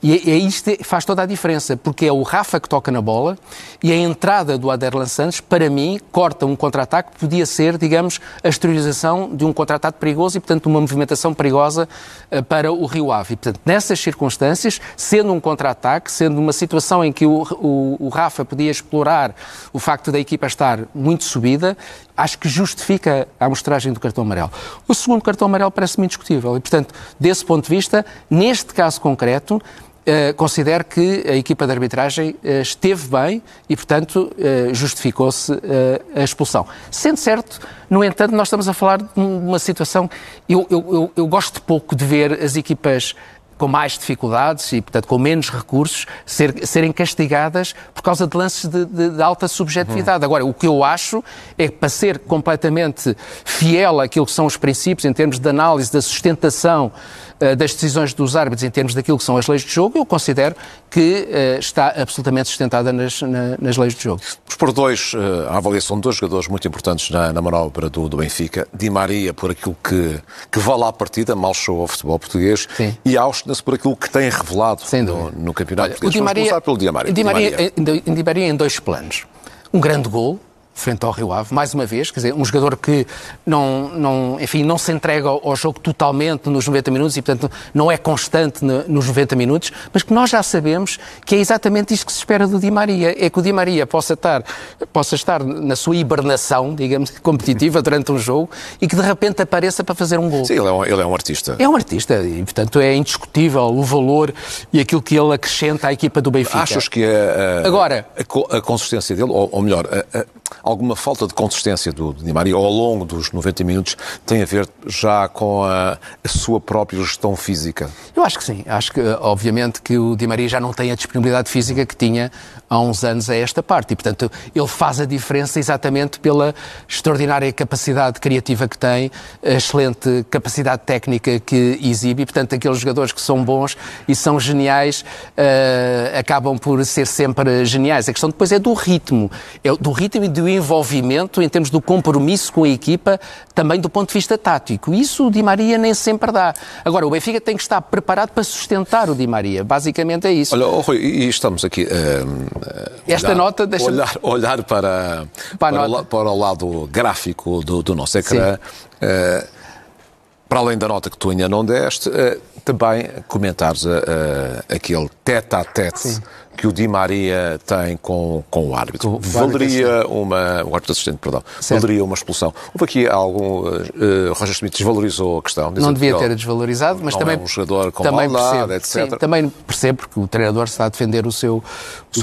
E 0.04 0.14
é, 0.14 0.32
é 0.32 0.38
isto 0.38 0.72
faz 0.84 1.06
toda 1.06 1.22
a 1.22 1.26
diferença, 1.26 1.78
porque 1.78 2.06
é 2.06 2.12
o 2.12 2.24
Rafa 2.24 2.60
que 2.60 2.68
toca 2.68 2.92
na 2.92 3.02
bola 3.02 3.38
e 3.84 3.92
a 3.92 3.96
entrada 3.96 4.58
do 4.58 4.72
Aderlan 4.72 5.06
Santos, 5.06 5.40
para 5.40 5.70
mim, 5.70 6.00
corta 6.12 6.46
um 6.46 6.56
contra-ataque 6.56 7.12
que 7.12 7.20
podia 7.20 7.46
ser, 7.46 7.78
digamos, 7.78 8.20
a 8.44 8.48
exteriorização 8.48 9.30
de 9.36 9.46
um 9.46 9.54
contra-ataque 9.54 10.00
perigoso 10.00 10.38
e, 10.38 10.40
portanto, 10.40 10.66
uma 10.66 10.82
movimentação 10.82 11.34
perigosa 11.34 11.88
uh, 12.32 12.44
para 12.44 12.72
o 12.72 12.86
Rio 12.86 13.12
Ave. 13.12 13.34
E, 13.34 13.38
portanto, 13.38 13.60
nessas 13.66 14.00
circunstâncias, 14.00 14.82
sendo 14.98 15.32
um 15.34 15.40
contra-ataque, 15.40 16.12
sendo 16.12 16.40
uma 16.40 16.54
situação 16.54 17.06
em 17.06 17.12
que 17.12 17.26
o, 17.26 17.44
o, 17.54 17.98
o 18.00 18.10
Rafa 18.10 18.44
podia 18.44 18.72
explorar 18.72 19.36
o 19.72 19.80
facto 19.80 20.12
da 20.12 20.20
equipa 20.20 20.48
estar 20.48 20.80
muito 20.96 21.24
subida, 21.24 21.78
acho 22.18 22.40
que 22.40 22.50
justifica 22.50 23.28
a 23.40 23.46
amostragem 23.46 23.94
do 23.94 24.00
cartão 24.00 24.24
amarelo. 24.24 24.52
O 24.88 24.94
segundo 24.94 25.22
cartão 25.22 25.48
amarelo 25.48 25.72
parece-me 25.72 26.06
indiscutível 26.06 26.58
e, 26.58 26.60
portanto, 26.60 26.94
desse 27.20 27.46
ponto 27.46 27.64
de 27.64 27.70
vista, 27.70 28.06
neste 28.30 28.74
caso 28.74 29.00
concreto, 29.00 29.62
Uh, 30.02 30.34
considero 30.34 30.84
que 30.84 31.24
a 31.28 31.36
equipa 31.36 31.68
de 31.68 31.74
arbitragem 31.74 32.32
uh, 32.32 32.62
esteve 32.62 33.08
bem 33.08 33.44
e, 33.70 33.76
portanto, 33.76 34.32
uh, 34.36 34.74
justificou-se 34.74 35.54
a 36.16 36.24
expulsão. 36.24 36.66
Sendo 36.90 37.18
certo, 37.18 37.60
no 37.88 38.04
entanto, 38.04 38.36
nós 38.36 38.48
estamos 38.48 38.68
a 38.68 38.74
falar 38.74 38.98
de 38.98 39.10
uma 39.16 39.60
situação. 39.60 40.10
Eu, 40.50 40.66
eu, 40.72 40.86
eu, 40.92 41.12
eu 41.16 41.28
gosto 41.28 41.62
pouco 41.62 41.96
de 41.96 42.04
ver 42.04 42.34
as 42.42 42.56
equipas 42.56 43.14
com 43.62 43.68
mais 43.68 43.96
dificuldades 43.96 44.74
e, 44.74 44.82
portanto, 44.82 45.08
com 45.08 45.20
menos 45.20 45.52
recursos, 45.52 46.08
ser, 46.26 46.66
serem 46.66 46.92
castigadas 46.92 47.76
por 47.94 48.02
causa 48.02 48.26
de 48.26 48.36
lances 48.36 48.68
de, 48.68 48.86
de, 48.86 49.12
de 49.12 49.22
alta 49.22 49.48
subjetividade. 49.48 50.18
Uhum. 50.18 50.26
Agora, 50.26 50.46
o 50.46 50.52
que 50.52 50.66
eu 50.66 50.84
acho 50.84 51.24
é 51.60 51.68
que 51.68 51.76
para 51.76 51.88
ser 51.88 52.18
completamente 52.18 53.16
fiel 53.46 54.00
àquilo 54.00 54.26
que 54.26 54.32
são 54.32 54.48
os 54.48 54.58
princípios 54.58 55.06
em 55.06 55.14
termos 55.14 55.38
de 55.38 55.48
análise 55.48 55.94
da 55.94 56.02
sustentação 56.02 56.92
das 57.58 57.74
decisões 57.74 58.14
dos 58.14 58.36
árbitros, 58.36 58.64
em 58.64 58.70
termos 58.70 58.94
daquilo 58.94 59.18
que 59.18 59.24
são 59.24 59.38
as 59.38 59.48
leis 59.48 59.64
de 59.64 59.72
jogo, 59.72 59.98
eu 59.98 60.06
considero 60.06 60.56
que 60.90 61.28
uh, 61.28 61.60
está 61.60 61.94
absolutamente 61.98 62.50
sustentada 62.50 62.94
nas, 62.94 63.22
na, 63.22 63.58
nas 63.60 63.78
leis 63.78 63.96
de 63.96 64.04
jogo. 64.04 64.22
Por 64.58 64.72
dois, 64.72 65.14
a 65.50 65.58
avaliação 65.58 65.98
de 65.98 66.04
dois 66.04 66.18
jogadores 66.18 66.48
muito 66.48 66.68
importantes 66.68 67.10
na, 67.10 67.34
na 67.34 67.42
manobra 67.42 67.90
do, 67.90 68.08
do, 68.08 68.18
Benfica, 68.18 68.68
Di 68.72 68.92
Maria 68.92 69.34
por 69.34 69.50
aquilo 69.50 69.76
que, 69.84 70.20
que 70.52 70.60
vale 70.60 70.84
à 70.84 70.94
partida, 70.94 71.36
mal 71.36 71.54
show 71.54 71.82
ao 71.82 71.88
futebol 71.88 72.20
português, 72.20 72.68
Sim. 72.78 72.96
e 73.04 73.18
Auschwitz 73.18 73.60
por 73.62 73.74
aquilo 73.74 73.96
que 73.96 74.10
tem 74.10 74.30
revelado 74.30 74.84
no, 75.04 75.32
no, 75.32 75.54
campeonato 75.54 75.90
Olha, 75.90 76.00
português. 76.00 76.16
O 76.16 76.18
Di 76.18 76.22
Maria, 76.22 76.62
pelo 76.62 76.78
Di 76.78 76.92
Maria. 76.92 77.14
Di 77.14 77.24
Maria, 77.24 77.50
Di 77.50 77.82
Maria. 77.82 78.02
Di 78.16 78.24
Maria 78.24 78.48
em 78.48 78.56
dois 78.56 78.80
planos. 78.80 79.26
Um 79.74 79.80
grande 79.80 80.10
gol, 80.10 80.40
frente 80.74 81.06
ao 81.06 81.12
Rio 81.12 81.32
Ave, 81.32 81.54
mais 81.54 81.74
uma 81.74 81.86
vez, 81.86 82.10
quer 82.10 82.20
dizer, 82.20 82.34
um 82.34 82.44
jogador 82.44 82.76
que 82.76 83.06
não, 83.46 83.90
não, 83.90 84.38
enfim, 84.40 84.64
não 84.64 84.78
se 84.78 84.92
entrega 84.92 85.28
ao, 85.28 85.56
jogo 85.56 85.80
totalmente 85.80 86.50
nos 86.50 86.68
90 86.68 86.92
minutos 86.92 87.18
e, 87.18 87.22
portanto, 87.22 87.52
não 87.74 87.92
é 87.92 87.98
constante 87.98 88.64
nos 88.64 89.08
90 89.08 89.36
minutos, 89.36 89.72
mas 89.94 90.02
que 90.02 90.14
nós 90.14 90.30
já 90.30 90.42
sabemos 90.42 90.98
que 91.26 91.36
é 91.36 91.40
exatamente 91.40 91.94
isto 91.94 92.06
que 92.06 92.12
se 92.12 92.20
espera 92.20 92.48
do 92.48 92.60
Di 92.60 92.72
Maria, 92.72 93.16
é 93.18 93.30
que 93.30 93.38
o 93.38 93.42
Di 93.42 93.54
Maria 93.54 93.86
possa 93.86 94.14
estar, 94.14 94.44
possa 94.92 95.16
estar 95.16 95.44
na 95.44 95.76
sua 95.76 95.96
hibernação, 95.96 96.74
digamos, 96.74 97.12
competitiva 97.22 97.82
durante 97.82 98.12
um 98.12 98.18
jogo 98.18 98.50
e 98.80 98.88
que 98.88 98.96
de 98.96 99.02
repente 99.02 99.42
apareça 99.42 99.84
para 99.84 99.94
fazer 99.94 100.18
um 100.18 100.30
gol. 100.30 100.46
Sim, 100.46 100.54
ele 100.54 100.68
é 100.68 100.72
um, 100.72 100.86
ele 100.86 101.02
é 101.02 101.06
um 101.06 101.14
artista. 101.14 101.56
É 101.60 101.68
um 101.68 101.76
artista 101.76 102.16
e, 102.24 102.44
portanto, 102.44 102.80
é 102.80 102.96
indiscutível 102.96 103.66
o 103.66 103.84
valor 103.84 104.34
e 104.72 104.80
aquilo 104.80 105.02
que 105.02 105.16
ele 105.16 105.34
acrescenta 105.34 105.88
à 105.88 105.94
equipa 105.94 106.22
do 106.22 106.32
Benfica. 106.32 106.60
Achas 106.60 106.88
que 106.88 107.04
a, 107.04 107.64
a, 107.64 107.68
Agora, 107.68 108.06
a, 108.18 108.58
a 108.58 108.62
consistência 108.62 109.16
dele, 109.16 109.30
ou, 109.30 109.50
ou 109.52 109.62
melhor, 109.62 109.86
a, 109.86 110.26
alguma 110.64 110.96
falta 110.96 111.28
de 111.28 111.34
consistência 111.34 111.92
do 111.92 112.14
Di 112.14 112.32
Maria 112.32 112.56
ao 112.56 112.70
longo 112.70 113.06
dos 113.06 113.32
90 113.32 113.64
minutos 113.64 113.98
tem 114.26 114.42
a 114.42 114.46
ver 114.46 114.68
já 114.86 115.28
com 115.28 115.64
a, 115.64 115.98
a, 116.24 116.28
sua 116.28 116.60
própria 116.60 117.00
gestão 117.02 117.36
física? 117.36 117.90
Eu 118.16 118.24
acho 118.24 118.38
que 118.38 118.44
sim. 118.44 118.64
Acho 118.68 118.92
que, 118.92 119.02
obviamente, 119.20 119.82
que 119.82 119.98
o 119.98 120.16
Di 120.16 120.28
Maria 120.28 120.48
já 120.48 120.60
não 120.60 120.74
tem 120.74 120.92
a 120.92 120.96
disponibilidade 120.96 121.50
física 121.50 121.86
que 121.86 121.96
tinha 121.96 122.32
há 122.70 122.80
uns 122.80 123.04
anos 123.04 123.30
a 123.30 123.36
esta 123.36 123.62
parte. 123.62 123.92
E, 123.92 123.96
portanto, 123.96 124.32
ele 124.56 124.68
faz 124.68 125.02
a 125.02 125.06
diferença 125.06 125.60
exatamente 125.60 126.20
pela 126.20 126.56
extraordinária 126.88 127.52
capacidade 127.52 128.20
criativa 128.20 128.68
que 128.68 128.78
tem, 128.78 129.12
a 129.44 129.52
excelente 129.52 130.26
capacidade 130.30 130.84
técnica 130.86 131.40
que 131.40 131.78
exibe. 131.82 132.24
E, 132.24 132.26
portanto, 132.26 132.56
aqueles 132.56 132.80
jogadores 132.80 133.12
que 133.12 133.22
são 133.22 133.44
bons 133.44 133.78
e 134.08 134.16
são 134.16 134.40
geniais 134.40 135.02
uh, 135.02 136.18
acabam 136.18 136.58
por 136.58 136.84
ser 136.86 137.08
sempre 137.08 137.66
geniais. 137.66 138.08
A 138.08 138.14
questão 138.14 138.30
depois 138.30 138.52
é 138.52 138.60
do 138.60 138.74
ritmo. 138.74 139.30
É 139.64 139.72
do 139.76 139.92
ritmo 139.92 140.24
e 140.24 140.30
do 140.30 140.48
envolvimento 140.52 141.42
em 141.42 141.50
termos 141.50 141.70
do 141.70 141.82
compromisso 141.82 142.52
com 142.54 142.64
a 142.64 142.70
equipa, 142.70 143.20
também 143.54 143.80
do 143.80 143.90
ponto 143.90 144.10
de 144.10 144.14
vista 144.14 144.38
tático. 144.38 144.94
Isso 144.94 145.28
o 145.28 145.32
Di 145.32 145.42
Maria 145.42 145.78
nem 145.78 145.94
sempre 145.94 146.32
dá. 146.32 146.54
Agora, 146.84 147.06
o 147.06 147.10
Benfica 147.10 147.40
tem 147.42 147.56
que 147.56 147.62
estar 147.62 147.82
preparado 147.82 148.32
para 148.32 148.44
sustentar 148.44 149.10
o 149.10 149.16
Di 149.16 149.28
Maria. 149.28 149.64
Basicamente 149.64 150.28
é 150.28 150.32
isso. 150.32 150.56
Olha, 150.56 150.68
oh, 150.68 150.82
Rui, 150.82 150.98
e 150.98 151.28
estamos 151.28 151.64
aqui. 151.66 151.84
Uh, 151.84 152.92
Esta 153.08 153.30
olhar, 153.30 153.38
nota 153.38 153.68
deixa 153.68 153.86
olhar, 153.86 154.18
olhar 154.22 154.64
para, 154.64 155.28
para, 155.58 155.78
para, 155.78 155.90
o, 155.90 156.06
para, 156.06 156.32
o, 156.32 156.38
lado 156.38 156.90
gráfico 156.92 157.64
do, 157.64 157.82
do 157.82 157.96
nosso 157.96 158.18
ecrã. 158.18 158.58
Uh, 158.96 159.48
para 160.48 160.60
além 160.60 160.78
da 160.78 160.88
nota 160.88 161.10
que 161.10 161.18
tu 161.18 161.30
ainda 161.30 161.48
não 161.48 161.64
deste, 161.64 162.10
uh, 162.10 162.42
também 162.66 163.10
comentares 163.28 163.86
aquele 164.70 165.10
tete 165.24 165.56
a 165.56 165.64
tete 165.64 166.22
que 166.56 166.68
o 166.68 166.72
Di 166.72 166.88
Maria 166.88 167.60
tem 167.66 167.98
com, 167.98 168.44
com 168.50 168.70
o 168.70 168.76
árbitro. 168.76 169.20
valeria 169.22 170.06
uma. 170.08 170.64
O 170.64 170.76
árbitro 170.76 170.92
assistente, 170.92 171.18
perdão. 171.18 171.44
Certo. 171.60 171.82
Valeria 171.82 172.04
uma 172.04 172.14
expulsão. 172.14 172.54
Houve 172.74 172.86
aqui 172.86 173.08
algum. 173.08 173.68
Uh, 173.68 174.34
Roger 174.34 174.54
Smith 174.54 174.74
desvalorizou 174.74 175.40
a 175.40 175.42
questão. 175.42 175.72
Não 175.72 175.94
devia 175.94 176.16
ter 176.18 176.36
desvalorizado, 176.36 177.00
mas 177.04 177.16
também. 177.16 177.36
É 177.36 177.40
um 177.40 177.48
jogador 177.48 177.92
com 177.92 178.04
também 178.04 178.28
maldade, 178.28 178.68
percebo, 178.68 179.06
etc. 179.06 179.12
Sim, 179.12 179.18
também 179.18 179.50
percebo 179.50 180.00
porque 180.00 180.20
o 180.20 180.28
treinador 180.28 180.66
está 180.66 180.86
a 180.86 180.90
defender 180.90 181.26
o 181.26 181.32
seu, 181.32 181.56
o, 181.56 181.64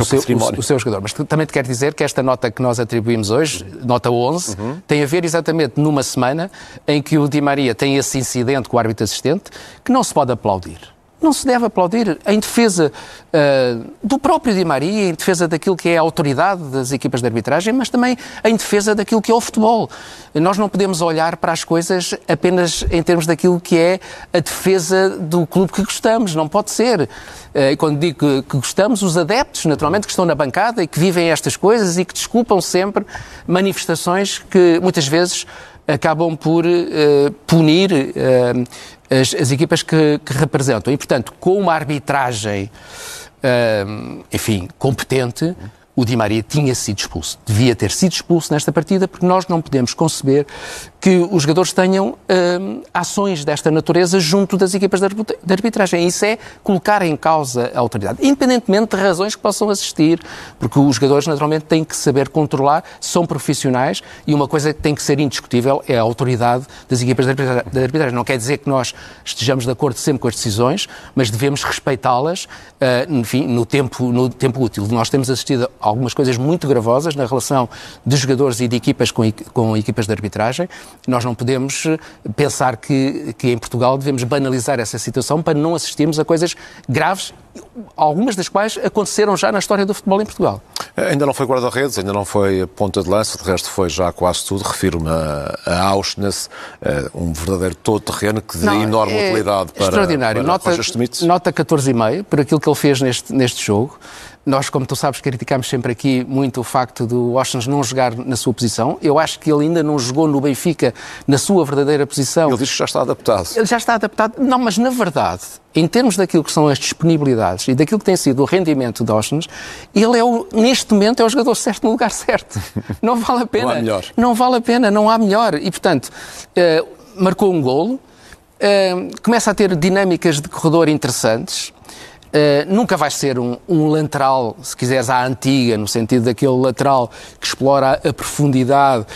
o 0.01 0.05
seu, 0.05 0.19
o, 0.21 0.59
o, 0.59 0.63
seu 0.63 0.79
jogador. 0.79 1.01
Mas 1.03 1.13
também 1.13 1.47
te 1.47 1.53
quero 1.53 1.67
dizer 1.67 1.95
que 1.95 2.05
esta 2.05 2.23
nota 2.23 2.51
que 2.51 2.63
nós 2.63 2.79
atribuímos 2.79 3.31
hoje, 3.31 3.65
nota 3.85 4.11
11, 4.11 4.57
uhum. 4.59 4.79
tem 4.87 5.03
a 5.03 5.07
ver 5.07 5.25
exatamente 5.25 5.81
numa 5.81 6.03
semana 6.03 6.51
em 6.87 7.03
que 7.03 7.19
o 7.19 7.29
Di 7.29 7.41
Maria 7.41 7.75
tem 7.75 7.97
esse 7.97 8.19
incidente 8.19 8.69
com 8.69 8.77
o 8.77 8.81
árbitro 8.81 9.05
assistente 9.05 9.51
que 9.85 9.91
não 9.91 10.05
se 10.05 10.13
pode 10.13 10.33
aplaudir 10.33 10.98
não 11.21 11.33
se 11.33 11.47
deve 11.47 11.67
aplaudir 11.67 12.19
em 12.27 12.39
defesa 12.39 12.93
uh, 13.29 13.91
do 14.03 14.19
próprio 14.19 14.55
Di 14.55 14.65
Maria, 14.65 15.09
em 15.09 15.15
defesa 15.15 15.49
daquilo 15.49 15.77
que 15.77 15.89
é 15.89 15.99
a 15.99 16.01
autoridade 16.01 16.63
das 16.65 16.93
equipas 16.93 17.21
de 17.21 17.27
arbitragem, 17.27 17.73
mas 17.73 17.89
também 17.89 18.17
em 18.45 18.57
defesa 18.57 18.95
daquilo 18.95 19.21
que 19.21 19.31
é 19.31 19.35
o 19.35 19.41
futebol. 19.41 19.91
Nós 20.35 20.57
não 20.59 20.69
podemos 20.69 21.01
olhar 21.01 21.37
para 21.37 21.53
as 21.53 21.65
coisas 21.65 22.15
apenas 22.29 22.85
em 22.91 23.03
termos 23.03 23.27
daquilo 23.27 23.61
que 23.61 23.77
é 23.77 24.01
a 24.33 24.41
defesa 24.41 25.11
do 25.11 25.47
clube 25.47 25.73
que 25.73 25.83
gostamos, 25.83 26.35
não 26.35 26.49
pode 26.49 26.71
ser. 26.71 27.03
Uh, 27.03 27.77
quando 27.77 27.99
digo 27.99 28.19
que, 28.19 28.43
que 28.43 28.57
gostamos, 28.57 29.03
os 29.03 29.17
adeptos, 29.17 29.65
naturalmente, 29.65 30.07
que 30.07 30.13
estão 30.13 30.25
na 30.25 30.35
bancada 30.35 30.83
e 30.83 30.87
que 30.87 30.99
vivem 30.99 31.31
estas 31.31 31.57
coisas 31.57 31.99
e 31.99 32.05
que 32.05 32.15
desculpam 32.15 32.61
sempre 32.61 33.05
manifestações 33.47 34.39
que 34.39 34.79
muitas 34.81 35.09
vezes 35.09 35.47
acabam 35.89 36.37
por 36.37 36.67
uh, 36.67 37.31
punir 37.47 37.91
uh, 37.91 38.65
as, 39.11 39.35
as 39.35 39.51
equipas 39.51 39.83
que, 39.83 40.21
que, 40.25 40.33
representam. 40.33 40.93
E, 40.93 40.97
portanto, 40.97 41.33
com 41.41 41.59
uma 41.59 41.75
arbitragem, 41.75 42.71
uh, 43.39 44.25
enfim, 44.33 44.69
competente, 44.79 45.57
o 45.99 46.05
Di 46.05 46.17
Maria 46.17 46.45
tinha 46.45 46.77
sido 46.77 46.99
expulso. 46.99 47.41
Devia 47.45 47.75
ter 47.75 47.91
sido 47.91 48.13
expulso 48.13 48.53
nesta 48.53 48.71
partida, 48.71 49.09
porque 49.09 49.27
nós 49.27 49.49
não 49.49 49.61
podemos 49.61 49.95
conceber 49.95 50.47
que 51.01 51.27
os 51.31 51.43
jogadores 51.43 51.73
tenham 51.73 52.17
hum, 52.61 52.83
ações 52.95 53.45
desta 53.45 53.69
natureza 53.69 54.21
junto 54.21 54.57
das 54.57 54.75
equipas 54.75 55.01
de 55.01 55.53
arbitragem. 55.53 56.07
Isso 56.07 56.25
é 56.25 56.39
colocar 56.63 57.03
em 57.03 57.17
causa 57.17 57.73
a 57.75 57.81
autoridade, 57.81 58.19
independentemente 58.23 58.97
de 58.97 59.03
razões 59.03 59.35
que 59.35 59.43
possam 59.43 59.71
assistir, 59.71 60.21
porque 60.61 60.79
os 60.79 60.95
jogadores 60.95 61.27
naturalmente 61.27 61.65
têm 61.65 61.83
que 61.83 61.97
saber 61.97 62.29
controlar, 62.29 62.85
são 63.01 63.27
profissionais 63.27 64.01
e 64.25 64.33
uma 64.33 64.47
coisa 64.47 64.73
que 64.73 64.81
tem 64.81 64.95
que 64.95 65.03
ser 65.03 65.19
indiscutível 65.19 65.83
é 65.89 65.99
a 65.99 66.03
autoridade 66.03 66.65
das 66.89 67.03
equipas 67.03 67.27
de 67.27 67.33
arbitragem. 67.83 68.15
Não 68.15 68.25
quer 68.25 68.37
dizer 68.37 68.59
que 68.59 68.69
nós 68.69 68.95
estejamos 69.25 69.65
de 69.65 69.73
acordo 69.73 69.99
sempre 69.99 70.21
com 70.21 70.29
as 70.29 70.37
decisões, 70.37 70.89
mas 71.13 71.29
devemos 71.29 71.65
respeitá-las, 71.65 72.45
uh, 72.45 73.13
enfim, 73.13 73.49
no 73.49 73.67
tempo, 73.67 74.13
no 74.13 74.29
tempo 74.29 74.63
útil. 74.63 74.87
Nós 74.89 75.11
temos 75.11 75.29
assistido 75.29 75.69
algumas 75.89 76.15
coisas 76.15 76.37
muito 76.37 76.69
gravosas 76.69 77.15
na 77.15 77.27
relação 77.27 77.69
de 78.05 78.17
jogadores 78.17 78.61
e 78.61 78.69
de 78.69 78.77
equipas 78.77 79.11
com, 79.11 79.23
com 79.53 79.77
equipas 79.77 80.07
de 80.07 80.13
arbitragem 80.13 80.69
nós 81.07 81.25
não 81.25 81.35
podemos 81.35 81.87
eh, 81.87 81.99
pensar 82.37 82.77
que, 82.77 83.35
que 83.39 83.51
em 83.51 83.59
Portugal 83.59 83.97
devemos 83.97 84.25
banalizar 84.25 84.81
essa 84.81 84.99
situação 84.99 85.43
para 85.43 85.59
não 85.59 85.75
assistirmos 85.75 86.19
a 86.19 86.25
coisas 86.25 86.55
graves, 86.89 87.33
algumas 87.97 88.37
das 88.37 88.49
quais 88.49 88.79
aconteceram 88.83 89.37
já 89.37 89.51
na 89.51 89.59
história 89.59 89.85
do 89.87 89.95
futebol 89.95 90.21
em 90.21 90.25
Portugal. 90.25 90.61
Eh, 90.97 91.11
ainda 91.11 91.27
não 91.27 91.35
foi 91.35 91.47
guarda-redes, 91.47 91.99
ainda 91.99 92.13
não 92.13 92.25
foi 92.25 92.67
ponta 92.67 93.03
de 93.03 93.09
lança, 93.09 93.39
de 93.39 93.45
resto 93.45 93.71
foi 93.71 93.89
já 93.89 94.13
quase 94.13 94.45
tudo. 94.45 94.63
Refiro-me 94.63 95.09
a, 95.09 95.89
Auschwitz, 95.89 96.51
eh, 96.83 97.11
um 97.15 97.33
verdadeiro 97.33 97.75
todo-terreno 97.77 98.43
que 98.43 98.59
de 98.59 98.65
não, 98.65 98.83
enorme 98.83 99.15
é 99.15 99.29
utilidade 99.29 99.73
para, 99.73 99.85
extraordinário. 99.85 100.43
para 100.43 100.53
nota, 100.53 100.71
Nota 101.27 101.53
14,5 101.53 102.25
por 102.25 102.41
aquilo 102.41 102.61
que 102.61 102.69
ele 102.69 102.77
fez 102.77 103.01
neste, 103.01 103.33
neste 103.33 103.65
jogo. 103.65 103.99
Nós, 104.49 104.71
como 104.71 104.87
tu 104.87 104.97
sabes, 104.97 105.21
criticamos 105.21 105.69
sempre 105.69 105.93
aqui 105.93 106.25
muito 106.27 106.63
o 106.63 106.65
facto 106.65 107.07
do 107.07 107.33
Washington 107.33 107.71
não 107.71 107.85
jogar 107.85 108.17
na 108.17 108.35
sua 108.35 108.55
posição. 108.55 108.97
Eu 109.03 109.19
acho 109.19 109.39
que 109.39 109.53
ele 109.53 109.65
ainda 109.65 109.83
não 109.83 109.99
jogou 109.99 110.27
no 110.27 110.41
Benfica 110.41 110.95
na 111.27 111.37
sua 111.37 111.67
verdadeira 111.67 112.07
posição. 112.07 112.49
Ele 112.49 112.57
diz 112.57 112.71
que 112.71 112.79
já 112.79 112.87
está 112.87 113.03
adaptado. 113.03 113.47
Ele 113.55 113.67
já 113.67 113.77
está 113.77 113.95
adaptado. 113.97 114.37
Não, 114.39 114.59
mas 114.59 114.79
na 114.79 114.89
verdade, 114.89 115.43
em 115.75 115.87
termos 115.87 116.17
daquilo 116.17 116.43
que 116.43 116.51
são 116.51 116.67
as 116.67 116.79
disponibilidades 116.79 117.69
e 117.69 117.75
daquilo 117.75 117.99
que 117.99 118.07
tem 118.07 118.17
sido 118.17 118.41
o 118.41 118.47
rendimento 118.47 119.05
de 119.05 119.13
Washington, 119.13 119.51
ele 119.95 120.19
é 120.19 120.25
o, 120.25 120.47
neste 120.51 120.95
momento 120.95 121.21
é 121.21 121.27
o 121.27 121.29
jogador 121.29 121.55
certo 121.55 121.85
no 121.85 121.91
lugar 121.91 122.11
certo. 122.11 122.59
Não 123.03 123.17
vale 123.17 123.43
a 123.43 123.47
pena. 123.47 123.67
não 123.67 123.73
há 123.73 123.75
melhor. 123.75 124.05
Não 124.17 124.35
vale 124.35 124.57
a 124.57 124.61
pena, 124.63 124.91
não 124.91 125.11
há 125.11 125.19
melhor. 125.19 125.57
E, 125.57 125.71
portanto, 125.71 126.07
uh, 126.07 126.89
marcou 127.23 127.53
um 127.53 127.61
golo, 127.61 127.97
uh, 127.97 129.23
começa 129.23 129.51
a 129.51 129.55
ter 129.55 129.77
dinâmicas 129.77 130.41
de 130.41 130.49
corredor 130.49 130.89
interessantes, 130.89 131.71
Uh, 132.29 132.71
nunca 132.73 132.95
vai 132.95 133.11
ser 133.11 133.39
um, 133.39 133.57
um, 133.67 133.89
lateral, 133.89 134.55
se 134.63 134.77
quiseres, 134.77 135.09
à 135.09 135.25
antiga, 135.25 135.79
no 135.79 135.89
sentido 135.89 136.27
daquele 136.27 136.53
lateral 136.53 137.11
que 137.41 137.47
explora 137.47 138.01
a, 138.05 138.13
profundidade 138.13 139.07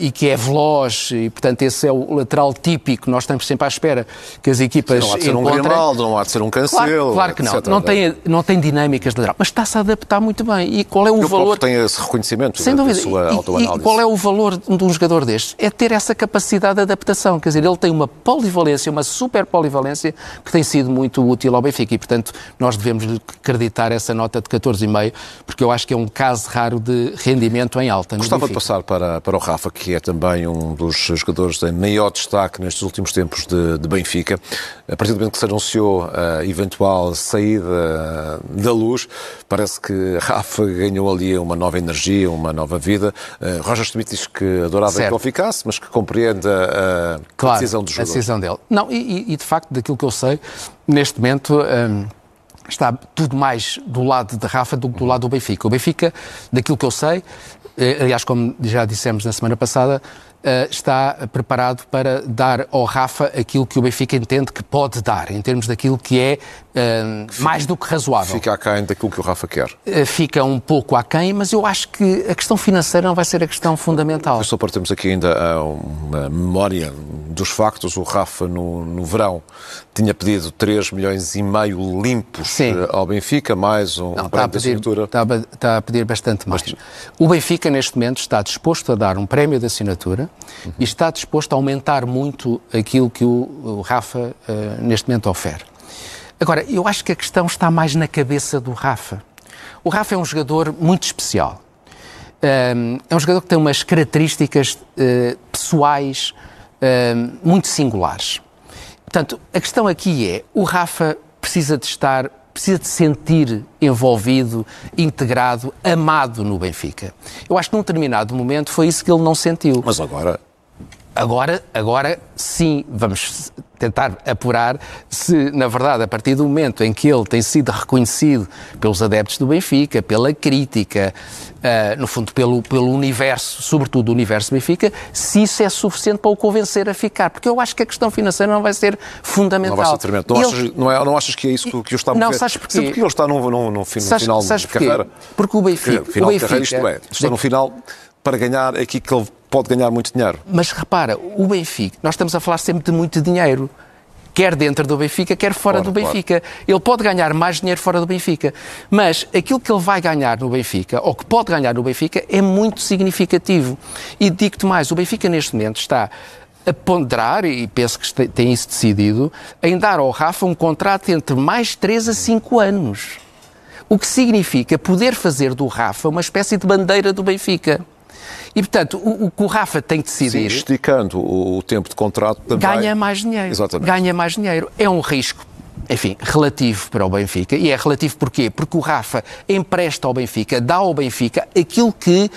e 0.00 0.10
que 0.10 0.28
é 0.28 0.36
veloz, 0.36 1.10
e 1.12 1.30
portanto 1.30 1.62
esse 1.62 1.86
é 1.86 1.92
o 1.92 2.14
lateral 2.14 2.52
típico. 2.52 3.10
Nós 3.10 3.24
estamos 3.24 3.46
sempre 3.46 3.64
à 3.64 3.68
espera 3.68 4.06
que 4.42 4.50
as 4.50 4.60
equipas. 4.60 5.04
Não 5.04 5.14
há 5.14 5.18
de 5.18 5.24
ser 5.24 5.30
encontrem... 5.30 5.58
um 5.58 5.62
Grimaldo, 5.62 6.02
não 6.02 6.18
há 6.18 6.22
de 6.22 6.30
ser 6.30 6.42
um 6.42 6.50
Cancelo. 6.50 7.12
Claro, 7.12 7.12
claro 7.12 7.34
que 7.34 7.42
não. 7.42 7.52
Etc. 7.56 7.66
Não 7.68 7.80
tem, 7.80 8.14
não 8.24 8.42
tem 8.42 8.60
dinâmicas 8.60 9.14
de 9.14 9.20
lateral, 9.20 9.36
mas 9.38 9.48
está-se 9.48 9.76
a 9.76 9.80
adaptar 9.80 10.20
muito 10.20 10.44
bem. 10.44 10.80
E 10.80 10.84
qual 10.84 11.06
é 11.06 11.10
o 11.10 11.22
Eu 11.22 11.28
valor. 11.28 11.58
tem 11.58 11.74
esse 11.74 12.00
reconhecimento 12.00 12.60
Sem 12.60 12.74
da, 12.74 12.82
dúvida. 12.82 12.98
da 12.98 13.02
sua 13.02 13.60
e, 13.60 13.64
e 13.64 13.78
qual 13.80 14.00
é 14.00 14.06
o 14.06 14.16
valor 14.16 14.56
de 14.56 14.84
um 14.84 14.90
jogador 14.90 15.24
destes? 15.24 15.54
É 15.58 15.70
ter 15.70 15.92
essa 15.92 16.14
capacidade 16.14 16.76
de 16.76 16.82
adaptação. 16.82 17.38
Quer 17.38 17.50
dizer, 17.50 17.64
ele 17.64 17.76
tem 17.76 17.90
uma 17.90 18.08
polivalência, 18.08 18.90
uma 18.90 19.02
super 19.02 19.46
polivalência 19.46 20.14
que 20.44 20.50
tem 20.50 20.62
sido 20.62 20.90
muito 20.90 21.26
útil 21.28 21.54
ao 21.54 21.62
Benfica 21.62 21.94
e, 21.94 21.98
portanto, 21.98 22.32
nós 22.58 22.76
devemos 22.76 23.04
acreditar 23.40 23.92
essa 23.92 24.14
nota 24.14 24.40
de 24.40 24.48
14,5, 24.48 25.12
porque 25.46 25.62
eu 25.62 25.70
acho 25.70 25.86
que 25.86 25.94
é 25.94 25.96
um 25.96 26.08
caso 26.08 26.48
raro 26.48 26.80
de 26.80 27.12
rendimento 27.16 27.80
em 27.80 27.90
alta. 27.90 28.16
Gostava 28.16 28.46
de 28.46 28.54
passar 28.54 28.82
para, 28.82 29.20
para 29.20 29.36
o 29.36 29.38
Rafa, 29.38 29.59
que 29.68 29.94
é 29.94 29.98
também 29.98 30.46
um 30.46 30.74
dos 30.74 30.96
jogadores 30.96 31.60
em 31.64 31.72
maior 31.72 32.10
destaque 32.10 32.62
nestes 32.62 32.82
últimos 32.82 33.12
tempos 33.12 33.46
de, 33.46 33.78
de 33.78 33.88
Benfica. 33.88 34.38
A 34.88 34.96
partir 34.96 35.12
do 35.12 35.18
momento 35.18 35.32
que 35.32 35.38
se 35.38 35.44
anunciou 35.44 36.04
a 36.04 36.44
eventual 36.44 37.12
saída 37.16 38.40
da 38.48 38.72
luz, 38.72 39.08
parece 39.48 39.80
que 39.80 40.18
Rafa 40.20 40.64
ganhou 40.64 41.10
ali 41.12 41.36
uma 41.36 41.56
nova 41.56 41.78
energia, 41.78 42.30
uma 42.30 42.52
nova 42.52 42.78
vida. 42.78 43.12
Uh, 43.40 43.60
Roger 43.62 43.84
Schmidt 43.84 44.10
diz 44.10 44.28
que 44.28 44.62
adorava 44.64 44.92
certo. 44.92 45.08
que 45.08 45.14
ele 45.14 45.22
ficasse, 45.22 45.66
mas 45.66 45.78
que 45.80 45.88
compreende 45.88 46.46
a, 46.46 47.18
claro, 47.36 47.58
decisão 47.58 47.82
do 47.82 47.90
jogador. 47.90 48.10
a 48.10 48.14
decisão 48.14 48.38
dele. 48.38 48.56
Não, 48.70 48.90
e, 48.90 49.32
e, 49.32 49.36
de 49.36 49.44
facto, 49.44 49.68
daquilo 49.72 49.96
que 49.96 50.04
eu 50.04 50.10
sei, 50.12 50.38
neste 50.86 51.18
momento... 51.18 51.60
Um 51.60 52.20
está 52.70 52.92
tudo 52.92 53.36
mais 53.36 53.78
do 53.86 54.02
lado 54.02 54.36
de 54.36 54.46
Rafa 54.46 54.76
do 54.76 54.88
que 54.88 54.98
do 54.98 55.04
lado 55.04 55.22
do 55.22 55.28
Benfica. 55.28 55.66
O 55.66 55.70
Benfica, 55.70 56.12
daquilo 56.52 56.76
que 56.76 56.84
eu 56.84 56.90
sei, 56.90 57.18
eh, 57.18 57.59
aliás, 58.00 58.24
como 58.24 58.54
já 58.62 58.84
dissemos 58.84 59.24
na 59.24 59.32
semana 59.32 59.56
passada, 59.56 60.00
eh, 60.00 60.02
está 60.70 61.28
preparado 61.32 61.86
para 61.90 62.22
dar 62.22 62.66
ao 62.70 62.84
Rafa 62.84 63.26
aquilo 63.26 63.66
que 63.66 63.78
o 63.78 63.82
Benfica 63.82 64.16
entende 64.16 64.52
que 64.52 64.62
pode 64.62 65.02
dar, 65.02 65.30
em 65.30 65.40
termos 65.42 65.66
daquilo 65.66 65.98
que 65.98 66.18
é 66.18 66.38
uh, 66.74 67.42
mais 67.42 67.66
do 67.66 67.76
que 67.76 67.86
razoável. 67.86 68.34
Fica 68.34 68.52
aquém 68.52 68.84
daquilo 68.84 69.10
que 69.10 69.20
o 69.20 69.22
Rafa 69.22 69.46
quer. 69.46 69.70
Uh, 69.86 70.06
fica 70.06 70.42
um 70.42 70.58
pouco 70.58 70.96
aquém, 70.96 71.32
mas 71.32 71.52
eu 71.52 71.66
acho 71.66 71.88
que 71.88 72.26
a 72.28 72.34
questão 72.34 72.56
financeira 72.56 73.06
não 73.06 73.14
vai 73.14 73.24
ser 73.24 73.42
a 73.42 73.46
questão 73.46 73.76
fundamental. 73.76 74.42
Só 74.44 74.56
para 74.56 74.70
termos 74.70 74.90
aqui 74.90 75.08
ainda 75.08 75.62
uma 75.62 76.30
memória 76.30 76.92
dos 77.28 77.50
factos, 77.50 77.96
o 77.96 78.02
Rafa 78.02 78.46
no, 78.46 78.84
no 78.84 79.04
verão 79.04 79.42
tinha 79.94 80.14
pedido 80.14 80.50
3 80.52 80.92
milhões 80.92 81.34
e 81.34 81.42
meio 81.42 82.00
limpos 82.00 82.48
Sim. 82.48 82.74
ao 82.90 83.06
Benfica, 83.06 83.54
mais 83.54 83.98
um 83.98 84.14
não, 84.14 84.28
prémio 84.28 84.48
de 84.48 84.58
assinatura. 84.58 85.04
Está 85.04 85.22
a, 85.22 85.36
está 85.52 85.76
a 85.76 85.82
pedir 85.82 86.04
bastante 86.04 86.48
mais. 86.48 86.62
O 87.18 87.28
Benfica, 87.28 87.70
neste 87.70 87.96
momento, 87.96 88.18
está 88.18 88.42
disposto 88.42 88.92
a 88.92 88.94
dar 88.94 89.18
um 89.18 89.26
prémio 89.26 89.58
de 89.58 89.66
assinatura 89.66 90.29
uhum. 90.64 90.72
e 90.78 90.84
está 90.84 91.10
disposto 91.10 91.52
a 91.52 91.56
aumentar 91.56 92.06
muito 92.06 92.60
aquilo 92.72 93.10
que 93.10 93.24
o, 93.24 93.82
Rafa 93.84 94.34
uh, 94.48 94.82
neste 94.82 95.08
momento 95.08 95.28
oferece. 95.28 95.64
Agora, 96.38 96.64
eu 96.68 96.88
acho 96.88 97.04
que 97.04 97.12
a 97.12 97.16
questão 97.16 97.46
está 97.46 97.70
mais 97.70 97.94
na 97.94 98.08
cabeça 98.08 98.60
do 98.60 98.72
Rafa. 98.72 99.22
O 99.84 99.90
Rafa 99.90 100.14
é 100.14 100.18
um 100.18 100.24
jogador 100.24 100.74
muito 100.78 101.04
especial. 101.04 101.62
Um, 102.42 102.46
ehm, 102.46 102.98
é 103.10 103.14
um 103.14 103.20
jogador 103.20 103.42
que 103.42 103.48
tem 103.48 103.58
umas 103.58 103.82
características 103.82 104.74
uh, 104.74 105.36
pessoais 105.52 106.32
uh, 106.80 107.38
muito 107.42 107.68
singulares. 107.68 108.40
Portanto, 109.04 109.38
a 109.52 109.60
questão 109.60 109.86
aqui 109.86 110.30
é: 110.30 110.44
o 110.54 110.62
Rafa 110.62 111.18
precisa 111.40 111.76
de 111.76 111.84
estar 111.84 112.30
precisa 112.60 112.78
de 112.78 112.88
sentir 112.88 113.64
envolvido, 113.80 114.66
integrado, 114.96 115.72
amado 115.82 116.44
no 116.44 116.58
Benfica. 116.58 117.14
Eu 117.48 117.56
acho 117.56 117.70
que 117.70 117.76
num 117.76 117.80
determinado 117.80 118.34
momento 118.34 118.70
foi 118.70 118.86
isso 118.86 119.02
que 119.02 119.10
ele 119.10 119.22
não 119.22 119.34
sentiu. 119.34 119.82
Mas 119.84 119.98
agora 119.98 120.38
Agora, 121.20 121.62
agora 121.74 122.18
sim, 122.34 122.82
vamos 122.88 123.52
tentar 123.78 124.16
apurar 124.26 124.80
se, 125.06 125.50
na 125.50 125.68
verdade, 125.68 126.02
a 126.02 126.08
partir 126.08 126.34
do 126.34 126.44
momento 126.44 126.82
em 126.82 126.94
que 126.94 127.08
ele 127.08 127.24
tem 127.24 127.42
sido 127.42 127.70
reconhecido 127.70 128.48
pelos 128.80 129.02
adeptos 129.02 129.36
do 129.36 129.46
Benfica, 129.46 130.00
pela 130.00 130.32
crítica, 130.32 131.12
uh, 131.58 132.00
no 132.00 132.06
fundo, 132.06 132.32
pelo, 132.32 132.62
pelo 132.62 132.90
universo, 132.90 133.60
sobretudo 133.60 134.08
o 134.08 134.12
universo 134.12 134.54
Benfica, 134.54 134.90
se 135.12 135.42
isso 135.42 135.62
é 135.62 135.68
suficiente 135.68 136.20
para 136.20 136.30
o 136.30 136.36
convencer 136.36 136.88
a 136.88 136.94
ficar. 136.94 137.28
Porque 137.28 137.46
eu 137.46 137.60
acho 137.60 137.76
que 137.76 137.82
a 137.82 137.86
questão 137.86 138.10
financeira 138.10 138.50
não 138.50 138.62
vai 138.62 138.72
ser 138.72 138.98
fundamental. 139.22 139.76
Não 139.76 139.84
vai 139.84 139.92
ser 139.92 139.98
tremendo. 139.98 140.24
Não, 140.26 140.36
ele... 140.36 140.46
achas, 140.46 140.74
não, 140.74 140.90
é, 140.90 141.04
não 141.04 141.16
achas 141.18 141.34
que 141.34 141.48
é 141.48 141.50
isso 141.50 141.64
que, 141.70 141.82
que 141.82 141.94
o 141.94 141.96
está 141.96 142.12
a 142.12 142.14
mover? 142.14 142.30
Não, 142.30 142.38
sabes 142.38 142.56
porquê? 142.56 142.72
Sempre 142.72 142.92
que 142.92 143.00
ele 143.00 143.06
está 143.06 143.28
no, 143.28 143.84
fim, 143.84 144.00
sabes, 144.00 144.22
final 144.22 144.40
sabes 144.40 144.62
de 144.62 144.68
carreira. 144.68 145.06
Porque 145.36 145.54
o 145.54 145.60
Benfica... 145.60 146.02
Final 146.02 146.30
o 146.30 146.32
Benfica, 146.32 146.60
de 146.60 146.70
carreira, 146.70 147.02
isto 147.02 147.12
é, 147.12 147.12
está 147.12 147.28
no 147.28 147.36
final 147.36 147.74
para 148.24 148.38
ganhar 148.38 148.74
aqui 148.74 149.00
que 149.00 149.12
ele 149.12 149.26
pode 149.50 149.68
ganhar 149.68 149.90
muito 149.90 150.12
dinheiro. 150.12 150.38
Mas 150.46 150.70
repara, 150.70 151.18
o 151.18 151.46
Benfica, 151.46 151.98
nós 152.02 152.14
estamos 152.14 152.34
a 152.34 152.40
falar 152.40 152.58
sempre 152.58 152.84
de 152.84 152.92
muito 152.92 153.20
dinheiro. 153.20 153.68
Quer 154.32 154.54
dentro 154.54 154.86
do 154.86 154.96
Benfica, 154.96 155.34
quer 155.34 155.52
fora 155.52 155.78
claro, 155.78 155.90
do 155.90 155.92
Benfica. 155.92 156.40
Claro. 156.40 156.64
Ele 156.66 156.80
pode 156.80 157.02
ganhar 157.02 157.34
mais 157.34 157.56
dinheiro 157.56 157.80
fora 157.80 157.98
do 157.98 158.06
Benfica. 158.06 158.54
Mas 158.88 159.26
aquilo 159.34 159.58
que 159.58 159.70
ele 159.70 159.80
vai 159.80 160.00
ganhar 160.00 160.38
no 160.38 160.48
Benfica, 160.48 161.00
ou 161.02 161.16
que 161.16 161.26
pode 161.26 161.50
ganhar 161.50 161.74
no 161.74 161.82
Benfica, 161.82 162.24
é 162.28 162.40
muito 162.40 162.80
significativo. 162.80 163.76
E 164.20 164.30
digo-te 164.30 164.64
mais, 164.64 164.92
o 164.92 164.94
Benfica 164.94 165.28
neste 165.28 165.56
momento 165.56 165.80
está 165.80 166.08
a 166.64 166.72
ponderar, 166.72 167.44
e 167.44 167.66
penso 167.66 167.98
que 167.98 168.28
tem 168.28 168.52
isso 168.52 168.68
decidido, 168.68 169.32
em 169.60 169.76
dar 169.76 169.98
ao 169.98 170.10
Rafa 170.10 170.46
um 170.46 170.54
contrato 170.54 171.08
entre 171.08 171.34
mais 171.34 171.74
3 171.74 172.10
a 172.10 172.14
5 172.14 172.60
anos. 172.60 173.18
O 173.88 173.98
que 173.98 174.06
significa 174.06 174.78
poder 174.78 175.16
fazer 175.16 175.54
do 175.54 175.66
Rafa 175.66 176.08
uma 176.08 176.20
espécie 176.20 176.56
de 176.56 176.66
bandeira 176.66 177.12
do 177.12 177.24
Benfica. 177.24 177.84
E, 178.54 178.60
portanto, 178.62 178.98
o, 178.98 179.26
o 179.26 179.30
que 179.30 179.42
o 179.42 179.46
Rafa 179.46 179.80
tem 179.80 180.02
que 180.02 180.08
decidir... 180.08 180.50
Sim, 180.50 180.56
esticando 180.56 181.18
o, 181.18 181.58
o 181.58 181.62
tempo 181.62 181.88
de 181.88 181.94
contrato 181.94 182.40
também... 182.40 182.68
Ganha 182.68 182.94
mais 182.94 183.18
dinheiro. 183.18 183.48
Exatamente. 183.48 183.86
Ganha 183.86 184.12
mais 184.12 184.32
dinheiro. 184.32 184.70
É 184.78 184.88
um 184.88 185.00
risco 185.00 185.46
enfim, 185.88 186.16
relativo 186.20 186.88
para 186.88 187.04
o 187.04 187.10
Benfica. 187.10 187.56
E 187.56 187.70
é 187.70 187.76
relativo 187.76 188.16
porquê? 188.16 188.48
Porque 188.48 188.76
o 188.76 188.80
Rafa 188.80 189.24
empresta 189.48 190.06
ao 190.06 190.14
Benfica, 190.14 190.60
dá 190.60 190.76
ao 190.76 190.94
Benfica 190.94 191.48
aquilo 191.58 191.92
que 191.92 192.30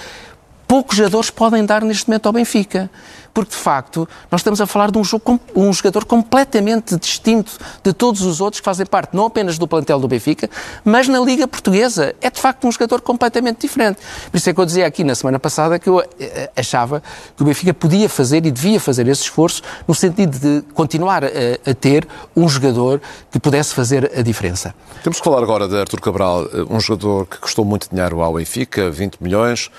poucos 0.74 0.98
jogadores 0.98 1.30
podem 1.30 1.64
dar 1.64 1.84
neste 1.84 2.10
momento 2.10 2.26
ao 2.26 2.34
Benfica. 2.34 2.90
Porque, 3.32 3.52
de 3.52 3.58
facto, 3.58 4.10
nós 4.32 4.42
estamos 4.42 4.60
a 4.60 4.66
falar 4.66 4.90
de 4.90 4.98
um, 4.98 5.04
jogo, 5.04 5.40
um 5.56 5.72
jogador 5.72 6.04
completamente 6.04 6.98
distinto 6.98 7.60
de 7.84 7.94
todos 7.94 8.24
os 8.24 8.42
outros 8.42 8.60
que 8.60 8.66
fazem 8.66 8.84
parte 8.84 9.16
não 9.16 9.28
apenas 9.28 9.60
do 9.60 9.68
plantel 9.68 10.00
do 10.00 10.08
Benfica, 10.08 10.50
mas 10.84 11.08
na 11.08 11.20
Liga 11.20 11.48
Portuguesa. 11.48 12.16
É, 12.20 12.32
de 12.32 12.42
facto, 12.42 12.68
um 12.68 12.72
jogador 12.72 13.02
completamente 13.02 13.62
diferente. 13.62 14.00
Por 14.32 14.38
isso 14.38 14.50
é 14.50 14.54
que 14.54 14.60
eu 14.60 14.66
dizia 14.66 14.88
aqui 14.88 15.04
na 15.04 15.14
semana 15.14 15.38
passada 15.38 15.78
que 15.78 15.88
eu 15.88 16.04
eh, 16.20 16.50
achava 16.56 17.04
que 17.38 17.44
o 17.44 17.46
Benfica 17.46 17.72
podia 17.72 18.10
fazer 18.10 18.44
e 18.44 18.50
devia 18.50 18.80
fazer 18.80 19.08
esse 19.08 19.22
esforço 19.22 19.62
no 19.88 19.94
sentido 19.94 20.40
de 20.40 20.64
continuar 20.74 21.24
a, 21.24 21.28
a 21.70 21.74
ter 21.76 22.08
um 22.36 22.50
jogador 22.50 23.00
que 23.32 23.40
pudesse 23.40 23.76
fazer 23.76 24.12
a 24.18 24.24
diferença. 24.24 24.74
Temos 25.04 25.20
que 25.20 25.24
falar 25.24 25.44
agora 25.44 25.68
de 25.68 25.76
Artur 25.76 26.02
Cabral, 26.02 26.46
eh, 26.46 26.66
um 26.68 26.80
jogador 26.80 27.28
que 27.28 27.38
custou 27.38 27.64
muito 27.64 27.88
dinheiro 27.92 28.22
ao 28.22 28.34
Benfica, 28.34 28.90
20 28.90 29.18
milhões 29.22 29.70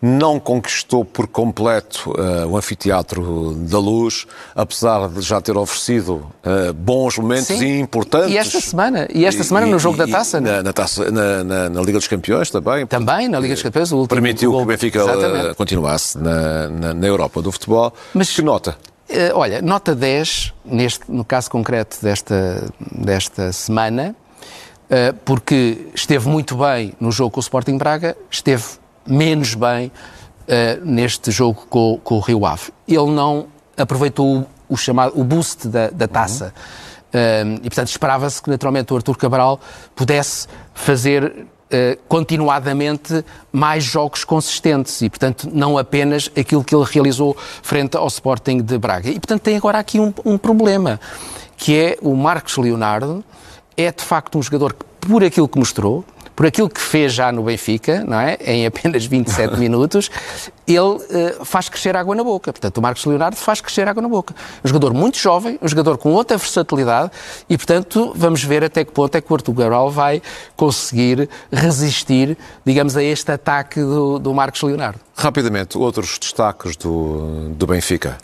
não 0.00 0.38
conquistou 0.38 1.04
por 1.04 1.26
completo 1.26 2.10
uh, 2.10 2.46
o 2.46 2.56
anfiteatro 2.56 3.54
da 3.68 3.78
luz, 3.78 4.26
apesar 4.54 5.08
de 5.08 5.20
já 5.20 5.40
ter 5.40 5.56
oferecido 5.56 6.26
uh, 6.44 6.72
bons 6.72 7.18
momentos 7.18 7.46
Sim. 7.46 7.64
e 7.64 7.80
importantes. 7.80 8.32
E 8.32 8.38
esta 8.38 8.60
semana, 8.60 9.08
e 9.12 9.24
esta 9.24 9.42
semana 9.42 9.66
e, 9.66 9.70
no 9.70 9.78
jogo 9.78 9.96
e, 9.96 9.98
da 9.98 10.06
taça, 10.06 10.40
na, 10.40 10.62
na, 10.62 10.72
taça 10.72 11.10
na, 11.10 11.42
na, 11.42 11.68
na, 11.68 11.80
Liga 11.80 11.98
dos 11.98 12.06
Campeões 12.06 12.50
também. 12.50 12.86
Também 12.86 13.28
na 13.28 13.40
Liga 13.40 13.54
dos 13.54 13.62
Campeões, 13.62 13.90
o 13.90 13.96
último 13.96 14.08
permitiu 14.14 14.52
gol, 14.52 14.60
que 14.60 14.64
o 14.64 14.68
Benfica 14.68 15.04
uh, 15.04 15.54
continuasse 15.56 16.16
na, 16.16 16.94
na, 16.94 17.06
Europa 17.06 17.42
do 17.42 17.50
futebol. 17.50 17.92
Mas 18.14 18.30
que 18.30 18.42
nota? 18.42 18.76
olha, 19.32 19.62
nota 19.62 19.94
10 19.94 20.52
neste, 20.66 21.10
no 21.10 21.24
caso 21.24 21.50
concreto 21.50 21.96
desta 22.02 22.70
desta 22.92 23.50
semana, 23.54 24.14
porque 25.24 25.86
esteve 25.94 26.28
muito 26.28 26.54
bem 26.56 26.92
no 27.00 27.10
jogo 27.10 27.30
com 27.30 27.40
o 27.40 27.42
Sporting 27.42 27.78
Braga, 27.78 28.14
esteve 28.30 28.64
menos 29.08 29.54
bem 29.54 29.86
uh, 29.86 30.84
neste 30.84 31.30
jogo 31.30 31.66
com, 31.68 32.00
com, 32.02 32.16
o 32.16 32.20
Rio 32.20 32.44
Ave. 32.46 32.72
Ele 32.86 33.10
não 33.10 33.46
aproveitou 33.76 34.38
o, 34.38 34.46
o 34.68 34.76
chamado 34.76 35.18
o 35.18 35.24
boost 35.24 35.68
da, 35.68 35.90
da 35.90 36.06
taça. 36.06 36.52
Uhum. 37.12 37.54
Uh, 37.54 37.60
e, 37.62 37.70
portanto, 37.70 37.88
esperava-se 37.88 38.42
que, 38.42 38.50
naturalmente, 38.50 38.92
o 38.92 38.96
Artur 38.96 39.16
Cabral 39.16 39.60
pudesse 39.94 40.46
fazer 40.74 41.46
Uh, 41.68 42.00
continuadamente 42.08 43.22
mais 43.52 43.84
jogos 43.84 44.24
consistentes 44.24 45.02
e, 45.02 45.10
portanto, 45.10 45.50
não 45.52 45.76
apenas 45.76 46.30
aquilo 46.34 46.64
que 46.64 46.74
ele 46.74 46.86
realizou 46.90 47.36
frente 47.62 47.94
ao 47.94 48.06
Sporting 48.06 48.62
de 48.62 48.78
Braga. 48.78 49.10
E, 49.10 49.20
portanto, 49.20 49.42
tem 49.42 49.54
agora 49.54 49.78
aqui 49.78 50.00
um, 50.00 50.10
um 50.24 50.38
problema, 50.38 50.98
que 51.58 51.78
é 51.78 51.98
o 52.00 52.16
Marcos 52.16 52.56
Leonardo 52.56 53.22
é, 53.78 53.92
de 53.92 54.02
facto, 54.02 54.36
um 54.36 54.42
jogador 54.42 54.72
que, 54.72 54.84
por 55.06 55.22
aquilo 55.22 55.48
que 55.48 55.56
mostrou, 55.56 56.04
por 56.38 56.46
aquilo 56.46 56.70
que 56.70 56.80
fez 56.80 57.14
já 57.14 57.32
no 57.32 57.42
Benfica, 57.42 58.04
não 58.06 58.20
é? 58.20 58.38
Em 58.40 58.64
apenas 58.64 59.04
27 59.10 59.56
minutos, 59.58 60.08
ele 60.68 60.78
uh, 60.78 61.44
faz 61.44 61.68
crescer 61.68 61.96
água 61.96 62.14
na 62.14 62.22
boca. 62.22 62.52
Portanto, 62.52 62.78
o 62.78 62.80
Marcos 62.80 63.04
Leonardo 63.04 63.36
faz 63.36 63.60
crescer 63.60 63.88
água 63.88 64.00
na 64.00 64.08
boca. 64.08 64.36
Um 64.64 64.68
jogador 64.68 64.94
muito 64.94 65.18
jovem, 65.18 65.58
um 65.60 65.66
jogador 65.66 65.98
com 65.98 66.12
outra 66.12 66.36
versatilidade 66.36 67.10
e, 67.50 67.56
portanto, 67.56 68.12
vamos 68.14 68.44
ver 68.44 68.62
até 68.62 68.84
que 68.84 68.92
ponto 68.92 69.12
é 69.16 69.20
que 69.20 69.32
o 69.32 69.34
Artur 69.34 69.52
Cabral 69.52 69.90
vai 69.90 70.22
conseguir 70.54 71.28
resistir, 71.50 72.38
digamos, 72.64 72.96
a 72.96 73.02
este 73.02 73.32
ataque 73.32 73.80
do, 73.80 74.20
do 74.20 74.32
Marcos 74.32 74.62
Leonardo. 74.62 75.00
Rapidamente, 75.16 75.76
outros 75.76 76.20
destaques 76.20 76.76
do, 76.76 77.48
do 77.48 77.66
Benfica. 77.66 78.16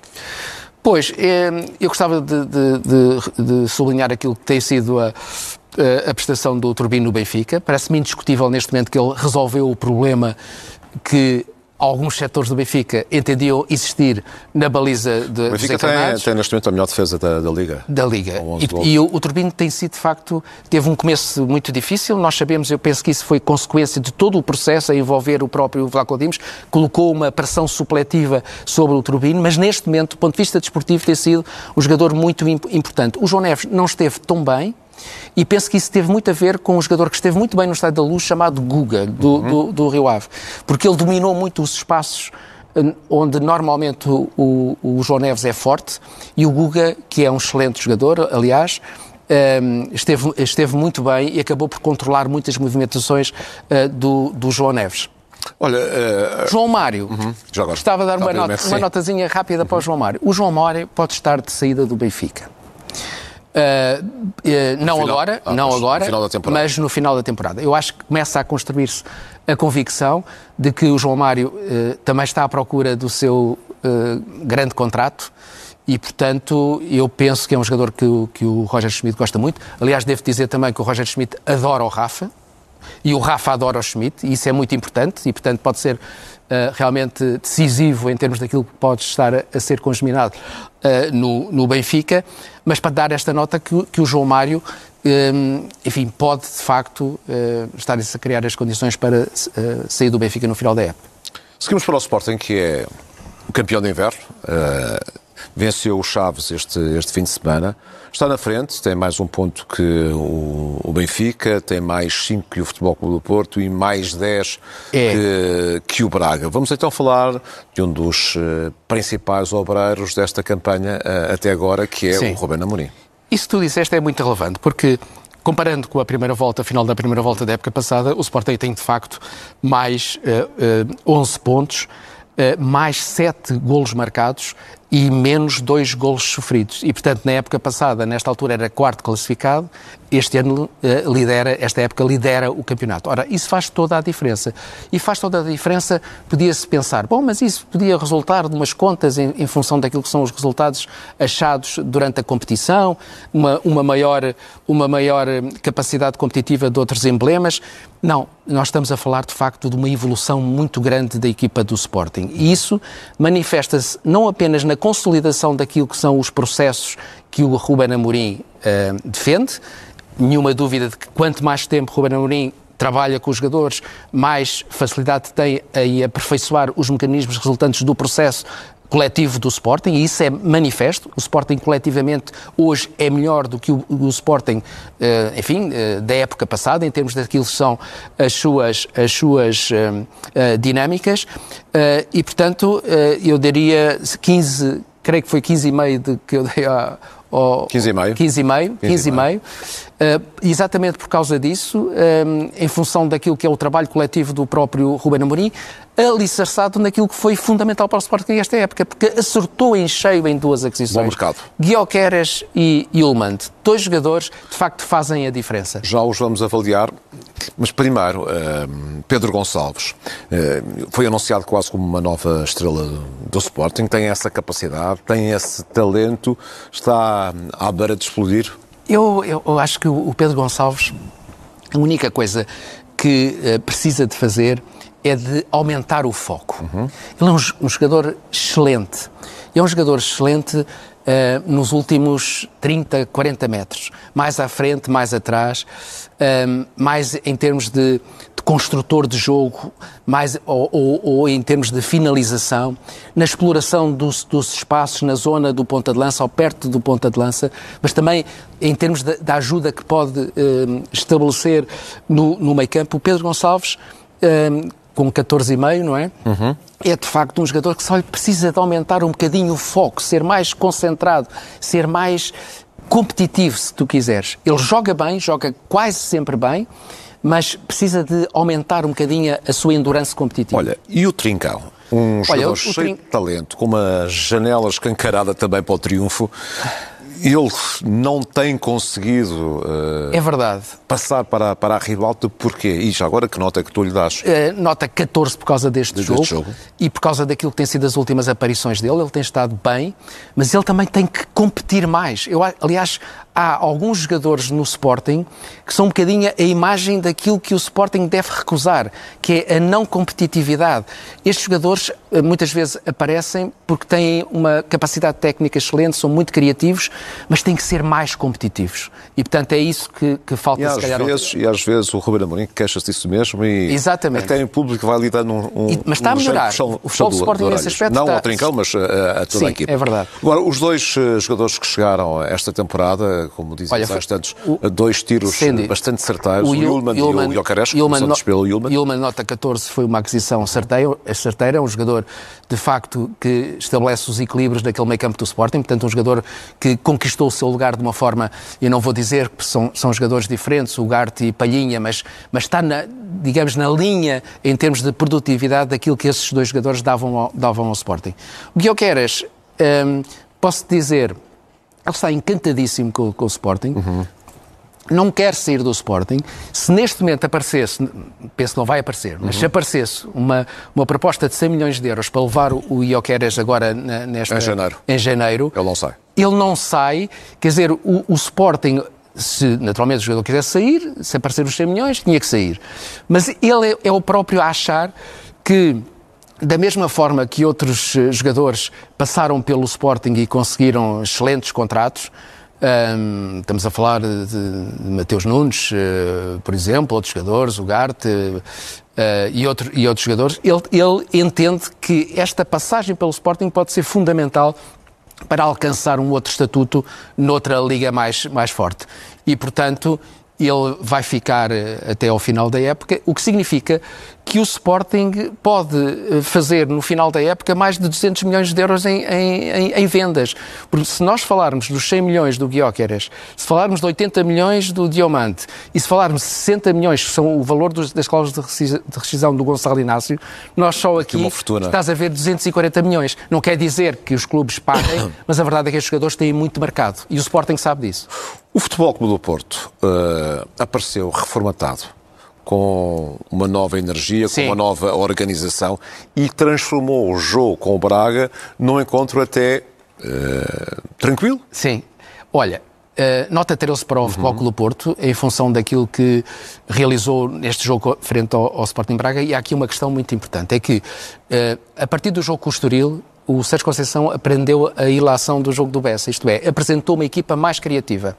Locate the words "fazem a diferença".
214.83-215.81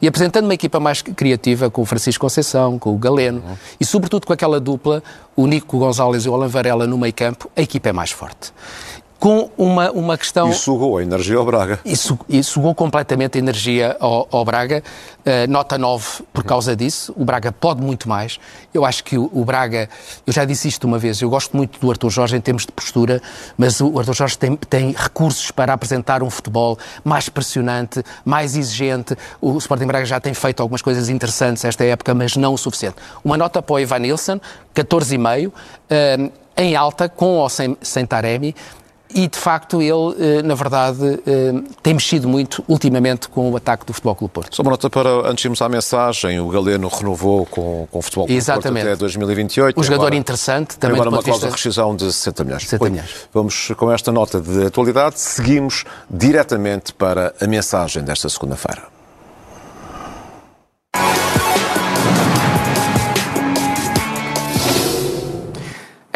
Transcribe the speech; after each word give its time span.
E 0.00 0.06
apresentando 0.06 0.44
uma 0.44 0.54
equipa 0.54 0.78
mais 0.78 1.00
criativa 1.00 1.70
com 1.70 1.82
o 1.82 1.86
Francisco 1.86 2.20
Conceição, 2.20 2.78
com 2.78 2.94
o 2.94 2.98
Galeno 2.98 3.42
uhum. 3.46 3.56
e 3.80 3.84
sobretudo 3.84 4.26
com 4.26 4.32
aquela 4.32 4.60
dupla, 4.60 5.02
o 5.34 5.46
Nico 5.46 5.78
Gonzalez 5.78 6.24
e 6.24 6.28
o 6.28 6.34
Alan 6.34 6.48
Varela 6.48 6.86
no 6.86 6.98
meio 6.98 7.14
campo, 7.14 7.50
a 7.56 7.62
equipa 7.62 7.88
é 7.88 7.92
mais 7.92 8.10
forte 8.10 8.52
com 9.22 9.48
uma, 9.56 9.88
uma 9.92 10.18
questão... 10.18 10.50
E 10.50 10.52
sugou 10.52 10.98
a 10.98 11.02
energia 11.02 11.36
ao 11.36 11.44
Braga. 11.44 11.78
E, 11.84 11.94
su, 11.94 12.18
e 12.28 12.42
sugou 12.42 12.74
completamente 12.74 13.38
a 13.38 13.40
energia 13.40 13.96
ao, 14.00 14.26
ao 14.32 14.44
Braga. 14.44 14.82
Uh, 15.20 15.48
nota 15.48 15.78
9 15.78 16.24
por 16.32 16.42
causa 16.42 16.74
disso. 16.74 17.14
O 17.16 17.24
Braga 17.24 17.52
pode 17.52 17.80
muito 17.80 18.08
mais. 18.08 18.40
Eu 18.74 18.84
acho 18.84 19.04
que 19.04 19.16
o, 19.16 19.30
o, 19.32 19.44
Braga... 19.44 19.88
Eu 20.26 20.32
já 20.32 20.44
disse 20.44 20.66
isto 20.66 20.88
uma 20.88 20.98
vez. 20.98 21.22
Eu 21.22 21.30
gosto 21.30 21.56
muito 21.56 21.78
do 21.78 21.88
Arthur 21.88 22.10
Jorge 22.10 22.36
em 22.36 22.40
termos 22.40 22.66
de 22.66 22.72
postura, 22.72 23.22
mas 23.56 23.80
o 23.80 23.96
Arthur 23.96 24.12
Jorge 24.12 24.36
tem, 24.36 24.56
tem 24.56 24.90
recursos 24.90 25.52
para 25.52 25.72
apresentar 25.72 26.20
um 26.24 26.28
futebol 26.28 26.76
mais 27.04 27.28
pressionante, 27.28 28.02
mais 28.24 28.56
exigente. 28.56 29.16
O 29.40 29.56
Sporting 29.56 29.86
Braga 29.86 30.04
já 30.04 30.18
tem 30.18 30.34
feito 30.34 30.60
algumas 30.60 30.82
coisas 30.82 31.08
interessantes 31.08 31.64
esta 31.64 31.84
época, 31.84 32.12
mas 32.12 32.34
não 32.34 32.54
o 32.54 32.58
suficiente. 32.58 32.96
Uma 33.24 33.36
nota 33.36 33.62
para 33.62 33.72
o 33.72 33.78
Ivan 33.78 34.00
Nilsson, 34.00 34.40
14,5, 34.74 35.46
uh, 35.46 36.32
em 36.56 36.74
alta, 36.74 37.08
com 37.08 37.36
ou 37.36 37.48
sem, 37.48 37.76
sem 37.80 38.04
Taremi. 38.04 38.54
E, 39.14 39.28
de 39.28 39.38
facto, 39.38 39.82
ele, 39.82 40.16
eh, 40.18 40.42
na 40.42 40.54
verdade, 40.54 41.20
eh, 41.26 41.52
tem 41.82 41.94
mexido 41.94 42.28
muito 42.28 42.64
ultimamente 42.66 43.28
com 43.28 43.50
o 43.50 43.56
ataque 43.56 43.84
do 43.84 43.92
Futebol 43.92 44.14
Clube 44.14 44.32
Porto. 44.32 44.56
Só 44.56 44.62
uma 44.62 44.70
nota 44.70 44.88
para, 44.88 45.08
antes 45.28 45.42
de 45.42 45.46
irmos 45.48 45.60
à 45.62 45.68
mensagem, 45.68 46.40
o 46.40 46.48
Galeno 46.48 46.88
renovou 46.88 47.46
com, 47.46 47.86
com 47.90 47.98
o 47.98 48.02
Futebol 48.02 48.26
Clube 48.26 48.38
Exatamente. 48.38 48.84
Porto 48.84 48.94
até 48.94 49.00
2028. 49.00 49.78
Um 49.78 49.82
jogador 49.82 50.02
agora, 50.02 50.16
interessante. 50.16 50.78
Também 50.78 50.96
agora 50.96 51.10
uma 51.10 51.22
cláusula 51.22 51.50
de 51.50 51.56
rescisão 51.56 51.94
de 51.94 52.12
60 52.12 52.44
milhões. 52.44 52.62
60 52.62 52.90
milhões. 52.90 53.10
Vamos 53.32 53.72
com 53.76 53.92
esta 53.92 54.12
nota 54.12 54.40
de 54.40 54.66
atualidade, 54.66 55.20
seguimos 55.20 55.84
diretamente 56.10 56.92
para 56.94 57.34
a 57.40 57.46
mensagem 57.46 58.02
desta 58.02 58.28
segunda-feira. 58.28 58.92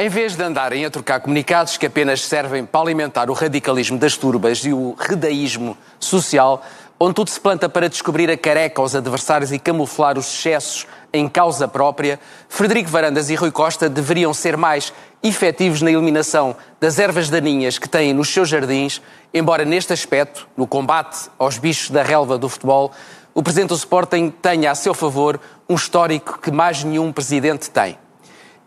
Em 0.07 0.09
vez 0.09 0.37
de 0.37 0.43
andarem 0.45 0.85
a 0.85 0.91
trocar 0.91 1.19
comunicados 1.19 1.77
que 1.77 1.85
apenas 1.85 2.25
servem 2.25 2.65
para 2.65 2.81
alimentar 2.81 3.29
o 3.29 3.33
radicalismo 3.33 3.99
das 3.99 4.17
turbas 4.17 4.59
e 4.59 4.73
o 4.73 4.95
redaísmo 4.97 5.77
social, 5.99 6.65
onde 6.97 7.15
tudo 7.15 7.29
se 7.29 7.41
planta 7.41 7.69
para 7.69 7.89
descobrir 7.89 8.31
a 8.31 8.37
careca 8.37 8.81
aos 8.81 8.95
adversários 8.95 9.51
e 9.51 9.59
camuflar 9.59 10.17
os 10.17 10.33
excessos 10.33 10.87
em 11.13 11.29
causa 11.29 11.67
própria, 11.67 12.21
Frederico 12.49 12.89
Varandas 12.89 13.31
e 13.31 13.35
Rui 13.35 13.51
Costa 13.51 13.89
deveriam 13.89 14.33
ser 14.33 14.57
mais 14.57 14.93
efetivos 15.25 15.83
na 15.83 15.91
eliminação 15.91 16.55
das 16.79 17.01
ervas 17.01 17.29
daninhas 17.29 17.77
que 17.77 17.89
têm 17.89 18.13
nos 18.13 18.29
seus 18.29 18.49
jardins, 18.49 19.03
embora 19.35 19.65
neste 19.65 19.93
aspecto, 19.93 20.47
no 20.57 20.69
combate 20.69 21.29
aos 21.37 21.59
bichos 21.59 21.91
da 21.91 22.05
relva 22.05 22.39
do 22.39 22.49
futebol, 22.49 22.93
o 23.35 23.43
Presidente 23.43 23.71
do 23.71 23.75
Sporting 23.75 24.31
tenha 24.31 24.71
a 24.71 24.77
seu 24.77 24.95
favor 24.95 25.41
um 25.69 25.75
histórico 25.75 26.39
que 26.41 26.53
mais 26.53 26.85
nenhum 26.85 27.11
Presidente 27.11 27.69
tem. 27.69 27.99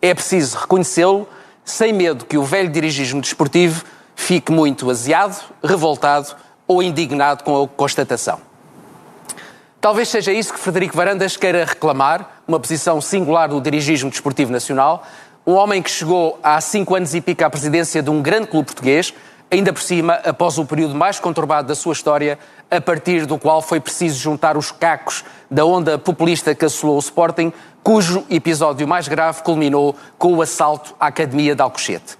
É 0.02 0.14
preciso 0.14 0.58
reconhecê-lo, 0.58 1.28
sem 1.66 1.92
medo 1.94 2.26
que 2.26 2.38
o 2.38 2.44
velho 2.44 2.70
dirigismo 2.70 3.22
desportivo 3.22 3.84
fique 4.16 4.52
muito 4.52 4.90
aziado, 4.90 5.38
revoltado 5.64 6.36
ou 6.68 6.82
indignado 6.84 7.44
com 7.44 7.64
a 7.64 7.68
constatação. 7.68 8.40
Talvez 9.82 10.10
seja 10.10 10.34
isso 10.34 10.54
que 10.54 10.60
Frederico 10.60 10.96
Varandas 10.96 11.38
queira 11.38 11.64
reclamar, 11.64 12.42
uma 12.48 12.60
posição 12.60 13.00
singular 13.00 13.48
do 13.48 13.62
dirigismo 13.62 14.10
desportivo 14.10 14.52
nacional, 14.52 15.06
um 15.48 15.54
homem 15.54 15.82
que 15.82 15.90
chegou 15.90 16.38
há 16.44 16.60
cinco 16.60 16.96
anos 16.96 17.16
e 17.16 17.22
pica 17.22 17.46
à 17.46 17.50
presidência 17.50 18.04
de 18.04 18.10
um 18.10 18.22
grande 18.22 18.48
clube 18.48 18.66
português, 18.66 19.14
ainda 19.50 19.74
por 19.74 19.82
cima, 19.82 20.16
após 20.26 20.58
o 20.58 20.66
período 20.66 20.94
mais 20.96 21.20
conturbado 21.20 21.70
da 21.70 21.76
sua 21.76 21.94
história, 21.94 22.38
a 22.70 22.80
partir 22.80 23.26
do 23.26 23.38
qual 23.40 23.62
foi 23.62 23.80
preciso 23.80 24.20
juntar 24.20 24.58
os 24.58 24.72
cacos 24.72 25.24
da 25.50 25.66
onda 25.66 25.98
populista 25.98 26.54
que 26.54 26.66
assolou 26.66 26.98
o 26.98 27.00
Sporting, 27.00 27.52
cujo 27.90 28.24
episódio 28.30 28.88
mais 28.88 29.08
grave 29.08 29.42
culminou 29.42 29.96
com 30.16 30.36
o 30.36 30.44
assalto 30.44 30.94
à 31.00 31.08
Academia 31.08 31.56
de 31.56 31.62
Alcochete. 31.64 32.20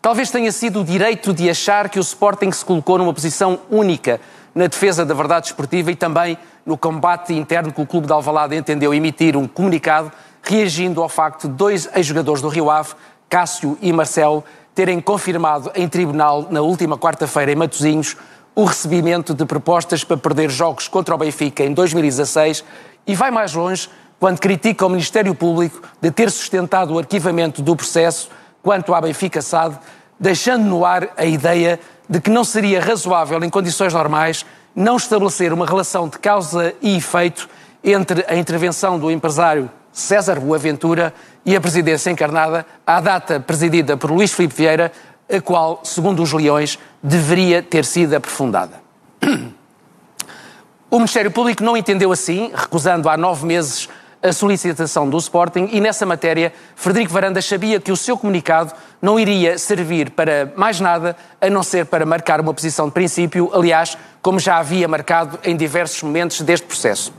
Talvez 0.00 0.30
tenha 0.30 0.50
sido 0.50 0.80
o 0.80 0.84
direito 0.84 1.34
de 1.34 1.50
achar 1.50 1.90
que 1.90 1.98
o 1.98 2.00
Sporting 2.00 2.50
se 2.50 2.64
colocou 2.64 2.96
numa 2.96 3.12
posição 3.12 3.58
única 3.70 4.18
na 4.54 4.66
defesa 4.66 5.04
da 5.04 5.12
verdade 5.12 5.48
esportiva 5.48 5.92
e 5.92 5.94
também 5.94 6.38
no 6.64 6.78
combate 6.78 7.34
interno 7.34 7.70
que 7.70 7.82
o 7.82 7.86
Clube 7.86 8.06
de 8.06 8.14
Alvalade 8.14 8.56
entendeu 8.56 8.94
emitir 8.94 9.36
um 9.36 9.46
comunicado 9.46 10.10
reagindo 10.42 11.02
ao 11.02 11.08
facto 11.10 11.48
de 11.48 11.54
dois 11.54 11.86
ex-jogadores 11.94 12.40
do 12.40 12.48
Rio 12.48 12.70
Ave, 12.70 12.94
Cássio 13.28 13.76
e 13.82 13.92
Marcelo, 13.92 14.42
terem 14.74 15.02
confirmado 15.02 15.70
em 15.74 15.86
tribunal 15.86 16.46
na 16.50 16.62
última 16.62 16.96
quarta-feira 16.96 17.52
em 17.52 17.56
Matosinhos 17.56 18.16
o 18.54 18.64
recebimento 18.64 19.34
de 19.34 19.44
propostas 19.44 20.02
para 20.02 20.16
perder 20.16 20.48
jogos 20.48 20.88
contra 20.88 21.14
o 21.14 21.18
Benfica 21.18 21.62
em 21.62 21.74
2016 21.74 22.64
e 23.06 23.14
vai 23.14 23.30
mais 23.30 23.52
longe 23.52 23.86
quando 24.20 24.38
critica 24.38 24.84
o 24.84 24.90
Ministério 24.90 25.34
Público 25.34 25.80
de 25.98 26.10
ter 26.10 26.30
sustentado 26.30 26.92
o 26.92 26.98
arquivamento 26.98 27.62
do 27.62 27.74
processo 27.74 28.28
quanto 28.62 28.94
à 28.94 29.00
Benfica 29.00 29.40
SAD, 29.40 29.78
deixando 30.18 30.66
no 30.66 30.84
ar 30.84 31.08
a 31.16 31.24
ideia 31.24 31.80
de 32.06 32.20
que 32.20 32.28
não 32.28 32.44
seria 32.44 32.82
razoável, 32.82 33.42
em 33.42 33.48
condições 33.48 33.94
normais, 33.94 34.44
não 34.76 34.98
estabelecer 34.98 35.54
uma 35.54 35.64
relação 35.64 36.06
de 36.06 36.18
causa 36.18 36.74
e 36.82 36.98
efeito 36.98 37.48
entre 37.82 38.22
a 38.28 38.36
intervenção 38.36 38.98
do 38.98 39.10
empresário 39.10 39.70
César 39.90 40.38
Boaventura 40.38 41.14
e 41.44 41.56
a 41.56 41.60
presidência 41.60 42.10
encarnada 42.10 42.66
à 42.86 43.00
data 43.00 43.40
presidida 43.40 43.96
por 43.96 44.10
Luís 44.10 44.34
Filipe 44.34 44.54
Vieira, 44.54 44.92
a 45.32 45.40
qual, 45.40 45.80
segundo 45.82 46.22
os 46.22 46.30
Leões, 46.30 46.78
deveria 47.02 47.62
ter 47.62 47.86
sido 47.86 48.14
aprofundada. 48.14 48.74
O 50.92 50.96
Ministério 50.96 51.30
Público 51.30 51.62
não 51.62 51.76
entendeu 51.76 52.10
assim, 52.10 52.50
recusando 52.52 53.08
há 53.08 53.16
nove 53.16 53.46
meses 53.46 53.88
a 54.22 54.32
solicitação 54.32 55.08
do 55.08 55.16
Sporting 55.16 55.68
e 55.72 55.80
nessa 55.80 56.04
matéria 56.04 56.52
Frederico 56.76 57.12
Varandas 57.12 57.44
sabia 57.46 57.80
que 57.80 57.90
o 57.90 57.96
seu 57.96 58.18
comunicado 58.18 58.72
não 59.00 59.18
iria 59.18 59.58
servir 59.58 60.10
para 60.10 60.52
mais 60.56 60.78
nada 60.78 61.16
a 61.40 61.48
não 61.48 61.62
ser 61.62 61.86
para 61.86 62.04
marcar 62.04 62.40
uma 62.40 62.52
posição 62.52 62.86
de 62.86 62.92
princípio, 62.92 63.50
aliás, 63.54 63.96
como 64.20 64.38
já 64.38 64.58
havia 64.58 64.86
marcado 64.86 65.38
em 65.42 65.56
diversos 65.56 66.02
momentos 66.02 66.42
deste 66.42 66.66
processo. 66.66 67.12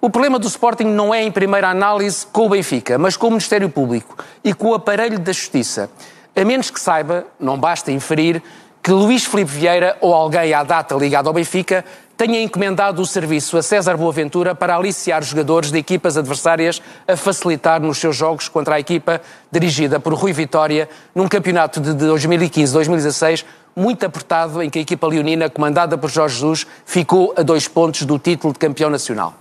O 0.00 0.08
problema 0.08 0.38
do 0.38 0.46
Sporting 0.46 0.84
não 0.84 1.12
é, 1.12 1.22
em 1.22 1.32
primeira 1.32 1.68
análise, 1.68 2.24
com 2.26 2.46
o 2.46 2.48
Benfica, 2.50 2.96
mas 2.96 3.16
com 3.16 3.26
o 3.26 3.30
Ministério 3.30 3.68
Público 3.68 4.16
e 4.44 4.54
com 4.54 4.68
o 4.68 4.74
aparelho 4.74 5.18
da 5.18 5.32
Justiça. 5.32 5.90
A 6.34 6.44
menos 6.44 6.70
que 6.70 6.78
saiba, 6.78 7.24
não 7.40 7.58
basta 7.58 7.90
inferir, 7.90 8.42
que 8.86 8.92
Luís 8.92 9.24
Filipe 9.24 9.50
Vieira 9.50 9.96
ou 10.00 10.14
alguém 10.14 10.54
à 10.54 10.62
data 10.62 10.94
ligado 10.94 11.26
ao 11.26 11.32
Benfica 11.32 11.84
tenha 12.16 12.40
encomendado 12.40 13.02
o 13.02 13.06
serviço 13.06 13.58
a 13.58 13.62
César 13.62 13.96
Boaventura 13.96 14.54
para 14.54 14.74
aliciar 14.74 15.22
jogadores 15.22 15.70
de 15.70 15.78
equipas 15.78 16.16
adversárias 16.16 16.80
a 17.06 17.16
facilitar 17.16 17.80
nos 17.80 17.98
seus 17.98 18.16
jogos 18.16 18.48
contra 18.48 18.76
a 18.76 18.80
equipa 18.80 19.20
dirigida 19.52 20.00
por 20.00 20.14
Rui 20.14 20.32
Vitória 20.32 20.88
num 21.14 21.28
campeonato 21.28 21.80
de 21.80 21.90
2015-2016 21.92 23.44
muito 23.76 24.06
apertado 24.06 24.62
em 24.62 24.70
que 24.70 24.78
a 24.78 24.82
equipa 24.82 25.06
leonina, 25.06 25.50
comandada 25.50 25.98
por 25.98 26.08
Jorge 26.08 26.36
Jesus, 26.36 26.66
ficou 26.86 27.34
a 27.36 27.42
dois 27.42 27.68
pontos 27.68 28.02
do 28.02 28.18
título 28.18 28.54
de 28.54 28.58
campeão 28.58 28.88
nacional. 28.88 29.34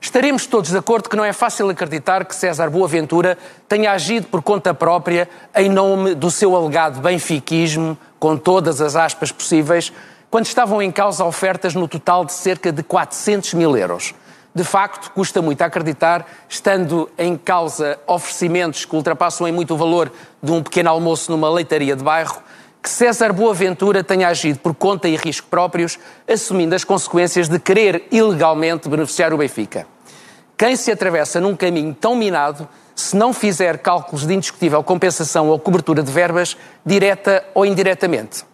Estaremos 0.00 0.46
todos 0.46 0.70
de 0.70 0.78
acordo 0.78 1.08
que 1.08 1.16
não 1.16 1.24
é 1.24 1.32
fácil 1.32 1.68
acreditar 1.68 2.24
que 2.24 2.34
César 2.34 2.70
Boaventura 2.70 3.36
tenha 3.68 3.92
agido 3.92 4.28
por 4.28 4.40
conta 4.40 4.72
própria 4.72 5.28
em 5.54 5.68
nome 5.68 6.14
do 6.14 6.30
seu 6.30 6.56
alegado 6.56 7.00
benfiquismo, 7.00 7.98
com 8.18 8.36
todas 8.36 8.80
as 8.80 8.96
aspas 8.96 9.30
possíveis, 9.30 9.92
quando 10.36 10.44
estavam 10.44 10.82
em 10.82 10.92
causa 10.92 11.24
ofertas 11.24 11.74
no 11.74 11.88
total 11.88 12.22
de 12.22 12.34
cerca 12.34 12.70
de 12.70 12.82
400 12.82 13.54
mil 13.54 13.74
euros. 13.74 14.14
De 14.54 14.62
facto, 14.62 15.10
custa 15.12 15.40
muito 15.40 15.62
acreditar, 15.62 16.26
estando 16.46 17.08
em 17.16 17.38
causa 17.38 17.98
oferecimentos 18.06 18.84
que 18.84 18.94
ultrapassam 18.94 19.48
em 19.48 19.52
muito 19.52 19.72
o 19.72 19.78
valor 19.78 20.12
de 20.42 20.52
um 20.52 20.62
pequeno 20.62 20.90
almoço 20.90 21.32
numa 21.32 21.48
leitaria 21.48 21.96
de 21.96 22.04
bairro, 22.04 22.42
que 22.82 22.90
César 22.90 23.32
Boaventura 23.32 24.04
tenha 24.04 24.28
agido 24.28 24.58
por 24.58 24.74
conta 24.74 25.08
e 25.08 25.16
risco 25.16 25.46
próprios, 25.48 25.98
assumindo 26.28 26.74
as 26.74 26.84
consequências 26.84 27.48
de 27.48 27.58
querer 27.58 28.06
ilegalmente 28.10 28.90
beneficiar 28.90 29.32
o 29.32 29.38
Benfica. 29.38 29.86
Quem 30.54 30.76
se 30.76 30.92
atravessa 30.92 31.40
num 31.40 31.56
caminho 31.56 31.96
tão 31.98 32.14
minado, 32.14 32.68
se 32.94 33.16
não 33.16 33.32
fizer 33.32 33.78
cálculos 33.78 34.26
de 34.26 34.34
indiscutível 34.34 34.84
compensação 34.84 35.48
ou 35.48 35.58
cobertura 35.58 36.02
de 36.02 36.12
verbas, 36.12 36.58
direta 36.84 37.42
ou 37.54 37.64
indiretamente. 37.64 38.44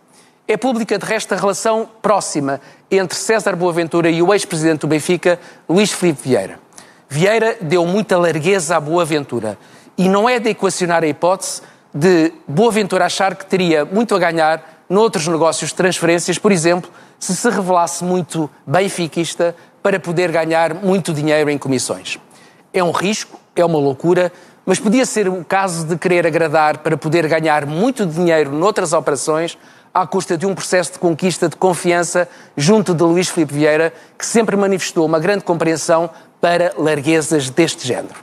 É 0.46 0.57
pública, 0.57 0.98
de 0.98 1.07
resto, 1.07 1.33
a 1.33 1.37
relação 1.37 1.88
próxima 2.02 2.61
entre 2.90 3.16
César 3.16 3.55
Boaventura 3.55 4.11
e 4.11 4.20
o 4.20 4.35
ex-presidente 4.35 4.81
do 4.81 4.88
Benfica, 4.88 5.38
Luís 5.68 5.92
Filipe 5.92 6.20
Vieira. 6.24 6.59
Vieira 7.09 7.57
deu 7.61 7.87
muita 7.87 8.18
largueza 8.18 8.76
à 8.76 8.81
Boaventura 8.81 9.57
e 9.96 10.09
não 10.09 10.28
é 10.28 10.40
de 10.40 10.50
equacionar 10.50 11.05
a 11.05 11.07
hipótese 11.07 11.62
de 11.94 12.33
Boaventura 12.46 13.05
achar 13.05 13.37
que 13.37 13.46
teria 13.46 13.85
muito 13.85 14.14
a 14.16 14.18
ganhar 14.18 14.85
noutros 14.90 15.28
negócios 15.28 15.70
de 15.70 15.76
transferências, 15.76 16.38
por 16.38 16.50
exemplo, 16.50 16.90
se 17.20 17.37
se 17.37 17.48
revelasse 17.48 18.02
muito 18.02 18.50
benfiquista 18.66 19.55
para 19.81 20.00
poder 20.00 20.33
ganhar 20.33 20.74
muito 20.74 21.14
dinheiro 21.14 21.50
em 21.50 21.57
comissões. 21.57 22.18
É 22.74 22.83
um 22.83 22.90
risco, 22.90 23.38
é 23.55 23.64
uma 23.64 23.78
loucura, 23.78 24.33
mas 24.66 24.81
podia 24.81 25.07
ser 25.07 25.28
o 25.28 25.44
caso 25.44 25.87
de 25.87 25.96
querer 25.96 26.26
agradar 26.26 26.78
para 26.78 26.96
poder 26.96 27.28
ganhar 27.28 27.64
muito 27.64 28.05
dinheiro 28.05 28.50
noutras 28.50 28.92
operações 28.92 29.57
à 29.92 30.07
custa 30.07 30.37
de 30.38 30.46
um 30.46 30.55
processo 30.55 30.92
de 30.92 30.98
conquista 30.98 31.48
de 31.48 31.57
confiança 31.57 32.28
junto 32.57 32.94
de 32.94 33.02
Luís 33.02 33.28
Filipe 33.28 33.55
Vieira, 33.55 33.92
que 34.18 34.24
sempre 34.24 34.57
manifestou 34.57 35.05
uma 35.05 35.18
grande 35.18 35.44
compreensão 35.44 36.09
para 36.40 36.72
larguezas 36.76 37.50
deste 37.50 37.87
género. 37.87 38.16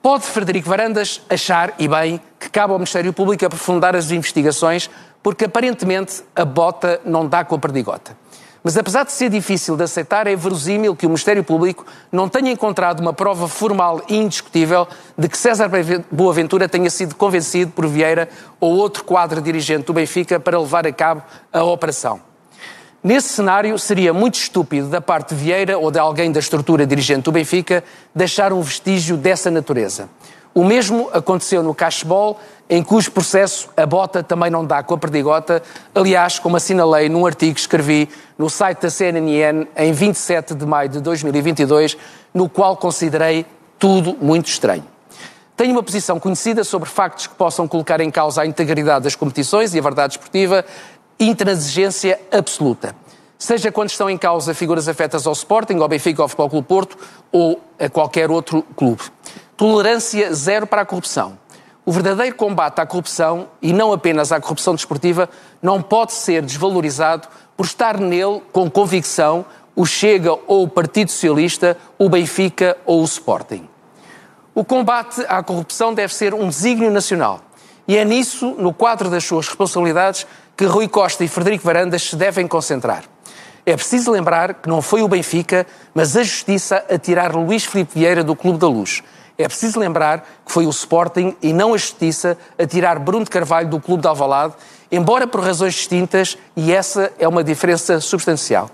Pode 0.00 0.24
Frederico 0.24 0.68
Varandas 0.68 1.20
achar, 1.28 1.74
e 1.78 1.88
bem, 1.88 2.20
que 2.38 2.48
cabe 2.48 2.72
ao 2.72 2.78
Ministério 2.78 3.12
Público 3.12 3.44
aprofundar 3.44 3.96
as 3.96 4.10
investigações, 4.10 4.88
porque 5.22 5.44
aparentemente 5.44 6.22
a 6.34 6.44
bota 6.44 7.00
não 7.04 7.26
dá 7.26 7.44
com 7.44 7.56
a 7.56 7.58
perdigota. 7.58 8.16
Mas 8.62 8.76
apesar 8.76 9.04
de 9.04 9.12
ser 9.12 9.30
difícil 9.30 9.76
de 9.76 9.84
aceitar, 9.84 10.26
é 10.26 10.34
verosímil 10.34 10.96
que 10.96 11.06
o 11.06 11.08
Ministério 11.08 11.44
Público 11.44 11.86
não 12.10 12.28
tenha 12.28 12.50
encontrado 12.50 13.00
uma 13.00 13.12
prova 13.12 13.46
formal 13.46 14.02
e 14.08 14.16
indiscutível 14.16 14.86
de 15.16 15.28
que 15.28 15.38
César 15.38 15.70
Boaventura 16.10 16.68
tenha 16.68 16.90
sido 16.90 17.14
convencido 17.14 17.70
por 17.70 17.86
Vieira 17.86 18.28
ou 18.60 18.74
outro 18.74 19.04
quadro 19.04 19.40
dirigente 19.40 19.84
do 19.84 19.92
Benfica 19.92 20.40
para 20.40 20.58
levar 20.58 20.86
a 20.86 20.92
cabo 20.92 21.22
a 21.52 21.62
operação. 21.62 22.20
Nesse 23.02 23.28
cenário, 23.28 23.78
seria 23.78 24.12
muito 24.12 24.34
estúpido 24.34 24.88
da 24.88 25.00
parte 25.00 25.32
de 25.32 25.40
Vieira 25.40 25.78
ou 25.78 25.88
de 25.88 26.00
alguém 26.00 26.32
da 26.32 26.40
estrutura 26.40 26.84
dirigente 26.84 27.22
do 27.22 27.32
Benfica 27.32 27.84
deixar 28.12 28.52
um 28.52 28.60
vestígio 28.60 29.16
dessa 29.16 29.52
natureza. 29.52 30.08
O 30.58 30.64
mesmo 30.64 31.08
aconteceu 31.12 31.62
no 31.62 31.72
cashball, 31.72 32.36
em 32.68 32.82
cujo 32.82 33.12
processo 33.12 33.68
a 33.76 33.86
bota 33.86 34.24
também 34.24 34.50
não 34.50 34.66
dá 34.66 34.82
com 34.82 34.92
a 34.92 34.98
perdigota, 34.98 35.62
aliás, 35.94 36.40
como 36.40 36.56
assinalei 36.56 37.08
num 37.08 37.24
artigo 37.24 37.54
que 37.54 37.60
escrevi 37.60 38.08
no 38.36 38.50
site 38.50 38.80
da 38.80 38.90
CNN 38.90 39.68
em 39.76 39.92
27 39.92 40.56
de 40.56 40.66
maio 40.66 40.88
de 40.88 41.00
2022, 41.00 41.96
no 42.34 42.48
qual 42.48 42.76
considerei 42.76 43.46
tudo 43.78 44.16
muito 44.20 44.48
estranho. 44.48 44.82
Tenho 45.56 45.70
uma 45.70 45.82
posição 45.84 46.18
conhecida 46.18 46.64
sobre 46.64 46.88
factos 46.88 47.28
que 47.28 47.36
possam 47.36 47.68
colocar 47.68 48.00
em 48.00 48.10
causa 48.10 48.42
a 48.42 48.46
integridade 48.46 49.04
das 49.04 49.14
competições 49.14 49.76
e 49.76 49.78
a 49.78 49.82
verdade 49.82 50.14
esportiva, 50.14 50.64
intransigência 51.20 52.18
absoluta. 52.32 52.96
Seja 53.38 53.70
quando 53.70 53.90
estão 53.90 54.10
em 54.10 54.18
causa 54.18 54.52
figuras 54.52 54.88
afetas 54.88 55.24
ao 55.24 55.32
Sporting, 55.32 55.76
ao 55.76 55.86
Benfica, 55.86 56.20
ao 56.20 56.26
Futebol 56.26 56.50
Clube 56.50 56.66
Porto 56.66 56.98
ou 57.30 57.62
a 57.78 57.88
qualquer 57.88 58.28
outro 58.28 58.64
clube. 58.74 59.02
Tolerância 59.58 60.32
zero 60.32 60.66
para 60.66 60.80
a 60.80 60.86
corrupção 60.86 61.36
o 61.88 61.90
verdadeiro 61.90 62.36
combate 62.36 62.80
à 62.82 62.86
corrupção, 62.86 63.48
e 63.62 63.72
não 63.72 63.94
apenas 63.94 64.30
à 64.30 64.38
corrupção 64.38 64.74
desportiva, 64.74 65.26
não 65.62 65.80
pode 65.80 66.12
ser 66.12 66.42
desvalorizado 66.42 67.26
por 67.56 67.64
estar 67.64 67.98
nele 67.98 68.42
com 68.52 68.70
convicção 68.70 69.46
o 69.74 69.86
Chega 69.86 70.32
ou 70.46 70.64
o 70.64 70.68
Partido 70.68 71.10
Socialista, 71.10 71.78
o 71.98 72.10
Benfica 72.10 72.76
ou 72.84 73.00
o 73.00 73.04
Sporting. 73.06 73.66
O 74.54 74.62
combate 74.66 75.24
à 75.30 75.42
corrupção 75.42 75.94
deve 75.94 76.14
ser 76.14 76.34
um 76.34 76.50
desígnio 76.50 76.90
nacional. 76.90 77.40
E 77.86 77.96
é 77.96 78.04
nisso, 78.04 78.54
no 78.58 78.74
quadro 78.74 79.08
das 79.08 79.24
suas 79.24 79.48
responsabilidades, 79.48 80.26
que 80.54 80.66
Rui 80.66 80.88
Costa 80.88 81.24
e 81.24 81.28
Frederico 81.28 81.64
Varandas 81.64 82.02
se 82.02 82.16
devem 82.16 82.46
concentrar. 82.46 83.04
É 83.64 83.74
preciso 83.74 84.10
lembrar 84.10 84.52
que 84.52 84.68
não 84.68 84.82
foi 84.82 85.00
o 85.00 85.08
Benfica, 85.08 85.66
mas 85.94 86.18
a 86.18 86.22
Justiça 86.22 86.84
a 86.90 86.98
tirar 86.98 87.34
Luís 87.34 87.64
Filipe 87.64 87.98
Vieira 87.98 88.22
do 88.22 88.36
Clube 88.36 88.58
da 88.58 88.68
Luz. 88.68 89.02
É 89.38 89.46
preciso 89.46 89.78
lembrar 89.78 90.26
que 90.44 90.50
foi 90.50 90.66
o 90.66 90.70
Sporting 90.70 91.36
e 91.40 91.52
não 91.52 91.72
a 91.72 91.78
Justiça 91.78 92.36
a 92.58 92.66
tirar 92.66 92.98
Bruno 92.98 93.24
de 93.24 93.30
Carvalho 93.30 93.68
do 93.68 93.80
Clube 93.80 94.02
de 94.02 94.08
Alvalade, 94.08 94.54
embora 94.90 95.28
por 95.28 95.40
razões 95.40 95.74
distintas, 95.74 96.36
e 96.56 96.72
essa 96.72 97.12
é 97.20 97.28
uma 97.28 97.44
diferença 97.44 98.00
substancial. 98.00 98.68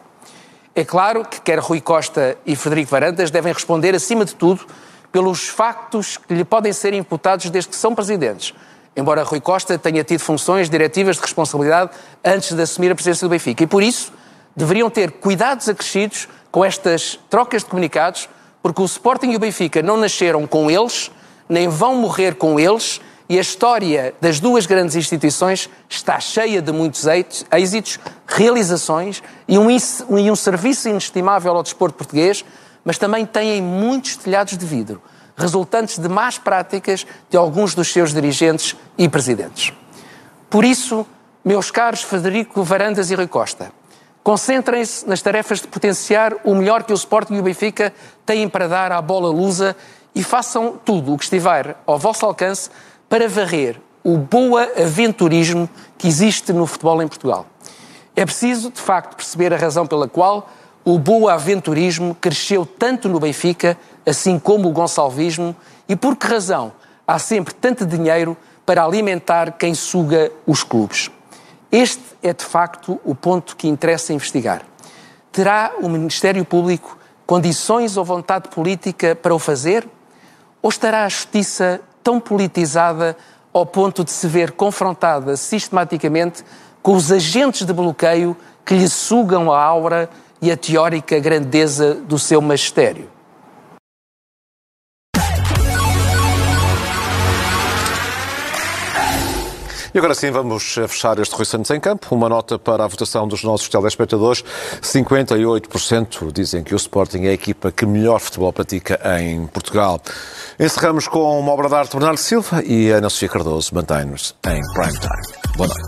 É 0.75 0.83
claro 0.83 1.23
que 1.23 1.39
quer 1.43 1.59
Rui 1.59 1.83
Costa 1.83 2.39
e 2.47 2.57
Frederico 2.57 2.91
Varandas 2.91 3.31
devem 3.31 3.53
responder, 3.53 3.95
acima 3.95 4.25
de 4.25 4.35
tudo, 4.35 4.67
pelos 5.13 5.49
factos 5.49 6.17
que 6.17 6.33
lhe 6.33 6.45
podem 6.45 6.73
ser 6.73 6.95
imputados 6.95 7.51
desde 7.51 7.69
que 7.69 7.77
são 7.77 7.95
presidentes. 7.95 8.55
Embora 8.97 9.23
Rui 9.23 9.41
Costa 9.41 9.79
tenha 9.79 10.03
tido 10.03 10.21
funções 10.21 10.71
diretivas 10.71 11.17
de 11.17 11.23
responsabilidade 11.23 11.91
antes 12.25 12.53
de 12.53 12.63
assumir 12.63 12.91
a 12.91 12.95
presidência 12.95 13.29
do 13.29 13.31
Benfica. 13.31 13.63
E 13.63 13.67
por 13.67 13.83
isso 13.83 14.13
deveriam 14.57 14.89
ter 14.89 15.13
cuidados 15.13 15.69
acrescidos 15.69 16.27
com 16.51 16.65
estas 16.65 17.21
trocas 17.29 17.63
de 17.63 17.69
comunicados, 17.69 18.29
porque 18.65 18.81
o 18.81 18.87
Sporting 18.87 19.33
e 19.33 19.37
o 19.37 19.39
Benfica 19.39 19.83
não 19.83 19.99
nasceram 19.99 20.47
com 20.47 20.71
eles, 20.71 21.11
nem 21.47 21.69
vão 21.69 21.97
morrer 21.97 22.35
com 22.37 22.59
eles, 22.59 22.99
e 23.29 23.37
a 23.37 23.41
história 23.43 24.15
das 24.23 24.41
duas 24.41 24.65
grandes 24.65 24.97
instituições 24.97 25.69
está 25.87 26.19
cheia 26.19 26.63
de 26.63 26.73
muitos 26.73 27.05
êxitos, 27.53 28.01
realizações 28.27 29.23
e 29.47 29.59
um, 29.59 29.69
e 29.71 30.31
um 30.31 30.35
serviço 30.35 30.89
inestimável 30.89 31.55
ao 31.55 31.63
desporto 31.63 31.99
português, 31.99 32.43
mas 32.83 32.97
também 32.97 33.27
têm 33.27 33.61
muitos 33.61 34.17
telhados 34.17 34.57
de 34.57 34.65
vidro, 34.65 35.03
resultantes 35.37 35.99
de 35.99 36.09
más 36.09 36.39
práticas 36.39 37.07
de 37.29 37.37
alguns 37.37 37.75
dos 37.75 37.93
seus 37.93 38.15
dirigentes 38.15 38.75
e 38.97 39.07
presidentes. 39.11 39.75
Por 40.49 40.65
isso, 40.65 41.07
meus 41.45 41.71
caros 41.71 42.01
Federico 42.01 42.63
Varandas 42.63 43.11
e 43.11 43.15
Rui 43.15 43.29
Costa, 43.29 43.71
concentrem-se 44.25 45.07
nas 45.07 45.21
tarefas 45.21 45.61
de 45.61 45.69
potenciar 45.69 46.35
o 46.45 46.55
melhor 46.55 46.83
que 46.83 46.93
o 46.93 46.97
Sporting 46.97 47.35
e 47.35 47.41
o 47.41 47.43
Benfica 47.43 47.93
têm 48.25 48.49
para 48.49 48.67
dar 48.67 48.91
à 48.91 49.03
bola 49.03 49.29
lusa 49.29 49.77
e 50.15 50.25
façam 50.25 50.81
tudo 50.83 51.13
o 51.13 51.19
que 51.19 51.25
estiver 51.25 51.77
ao 51.87 51.99
vosso 51.99 52.25
alcance 52.25 52.71
para 53.07 53.29
varrer 53.29 53.79
o 54.03 54.17
boa 54.17 54.67
aventurismo 54.83 55.69
que 55.99 56.09
existe 56.09 56.55
no 56.55 56.67
futebol 56.67 57.03
em 57.03 57.09
Portugal. 57.09 57.47
É 58.17 58.25
preciso, 58.25 58.71
de 58.71 58.81
facto, 58.81 59.15
perceber 59.15 59.53
a 59.53 59.59
razão 59.59 59.87
pela 59.87 60.09
qual 60.09 60.49
o 60.85 60.99
boa 60.99 61.35
aventurismo 61.35 62.15
cresceu 62.19 62.65
tanto 62.65 63.09
no 63.09 63.21
Benfica, 63.21 63.77
assim 64.07 64.39
como 64.39 64.69
o 64.69 64.73
gonçalvismo, 64.73 65.55
e 65.87 65.95
por 65.95 66.17
que 66.17 66.27
razão 66.27 66.73
há 67.07 67.19
sempre 67.19 67.53
tanto 67.53 67.85
dinheiro 67.85 68.37
para 68.65 68.85
alimentar 68.85 69.53
quem 69.53 69.75
suga 69.75 70.33
os 70.47 70.63
clubes. 70.63 71.11
Este 71.77 72.05
é, 72.23 72.33
de 72.33 72.45
facto, 72.45 73.01
o 73.05 73.17
ponto 73.17 73.57
que 73.57 73.67
interessa 73.67 74.13
investigar. 74.13 74.63
Terá 75.33 75.73
o 75.83 75.89
Ministério 75.89 76.45
Público 76.45 76.97
condições 77.27 77.97
ou 77.97 78.05
vontade 78.05 78.49
política 78.49 79.17
para 79.17 79.35
o 79.35 79.41
fazer? 79.41 79.85
Ou 80.63 80.71
estará 80.71 81.05
a 81.05 81.09
Justiça 81.09 81.81
tão 82.01 82.21
politizada 82.21 83.17
ao 83.53 83.67
ponto 83.67 84.05
de 84.05 84.13
se 84.13 84.29
ver 84.29 84.53
confrontada 84.53 85.37
sistematicamente 85.37 86.45
com 86.81 86.95
os 86.95 87.11
agentes 87.11 87.67
de 87.67 87.73
bloqueio 87.73 88.37
que 88.65 88.75
lhe 88.75 88.89
sugam 88.89 89.51
a 89.51 89.61
aura 89.61 90.09
e 90.41 90.53
a 90.53 90.57
teórica 90.57 91.19
grandeza 91.19 91.97
do 91.97 92.21
seu 92.21 92.41
magistério. 92.41 93.11
E 99.95 99.99
agora 99.99 100.13
sim, 100.13 100.33
vamos 100.33 100.75
fechar 100.75 101.17
este 101.21 101.33
Rui 101.37 101.45
Santos 101.45 101.71
em 101.71 101.79
campo. 101.79 102.13
Uma 102.13 102.29
nota 102.29 102.59
para 102.59 102.85
a 102.85 102.87
votação 102.89 103.29
dos 103.29 103.45
nossos 103.45 103.69
telespectadores. 103.69 104.45
58% 104.83 106.33
dizem 106.33 106.65
que 106.65 106.75
o 106.75 106.77
Sporting 106.77 107.27
é 107.27 107.29
a 107.29 107.33
equipa 107.33 107.71
que 107.71 107.87
melhor 107.87 108.19
futebol 108.19 108.53
pratica 108.53 109.01
em 109.21 109.47
Portugal. 109.47 110.01
Encerramos 110.59 111.07
com 111.07 111.39
uma 111.39 111.53
obra 111.53 111.69
de 111.69 111.75
arte 111.77 111.93
de 111.93 111.97
Bernardo 111.97 112.19
Silva 112.19 112.61
e 112.65 112.91
Ana 112.91 113.09
Sofia 113.09 113.29
Cardoso 113.29 113.73
mantém-nos 113.73 114.35
em 114.49 114.61
prime 114.73 114.99
time. 114.99 115.23
Boa 115.57 115.69
noite. 115.69 115.85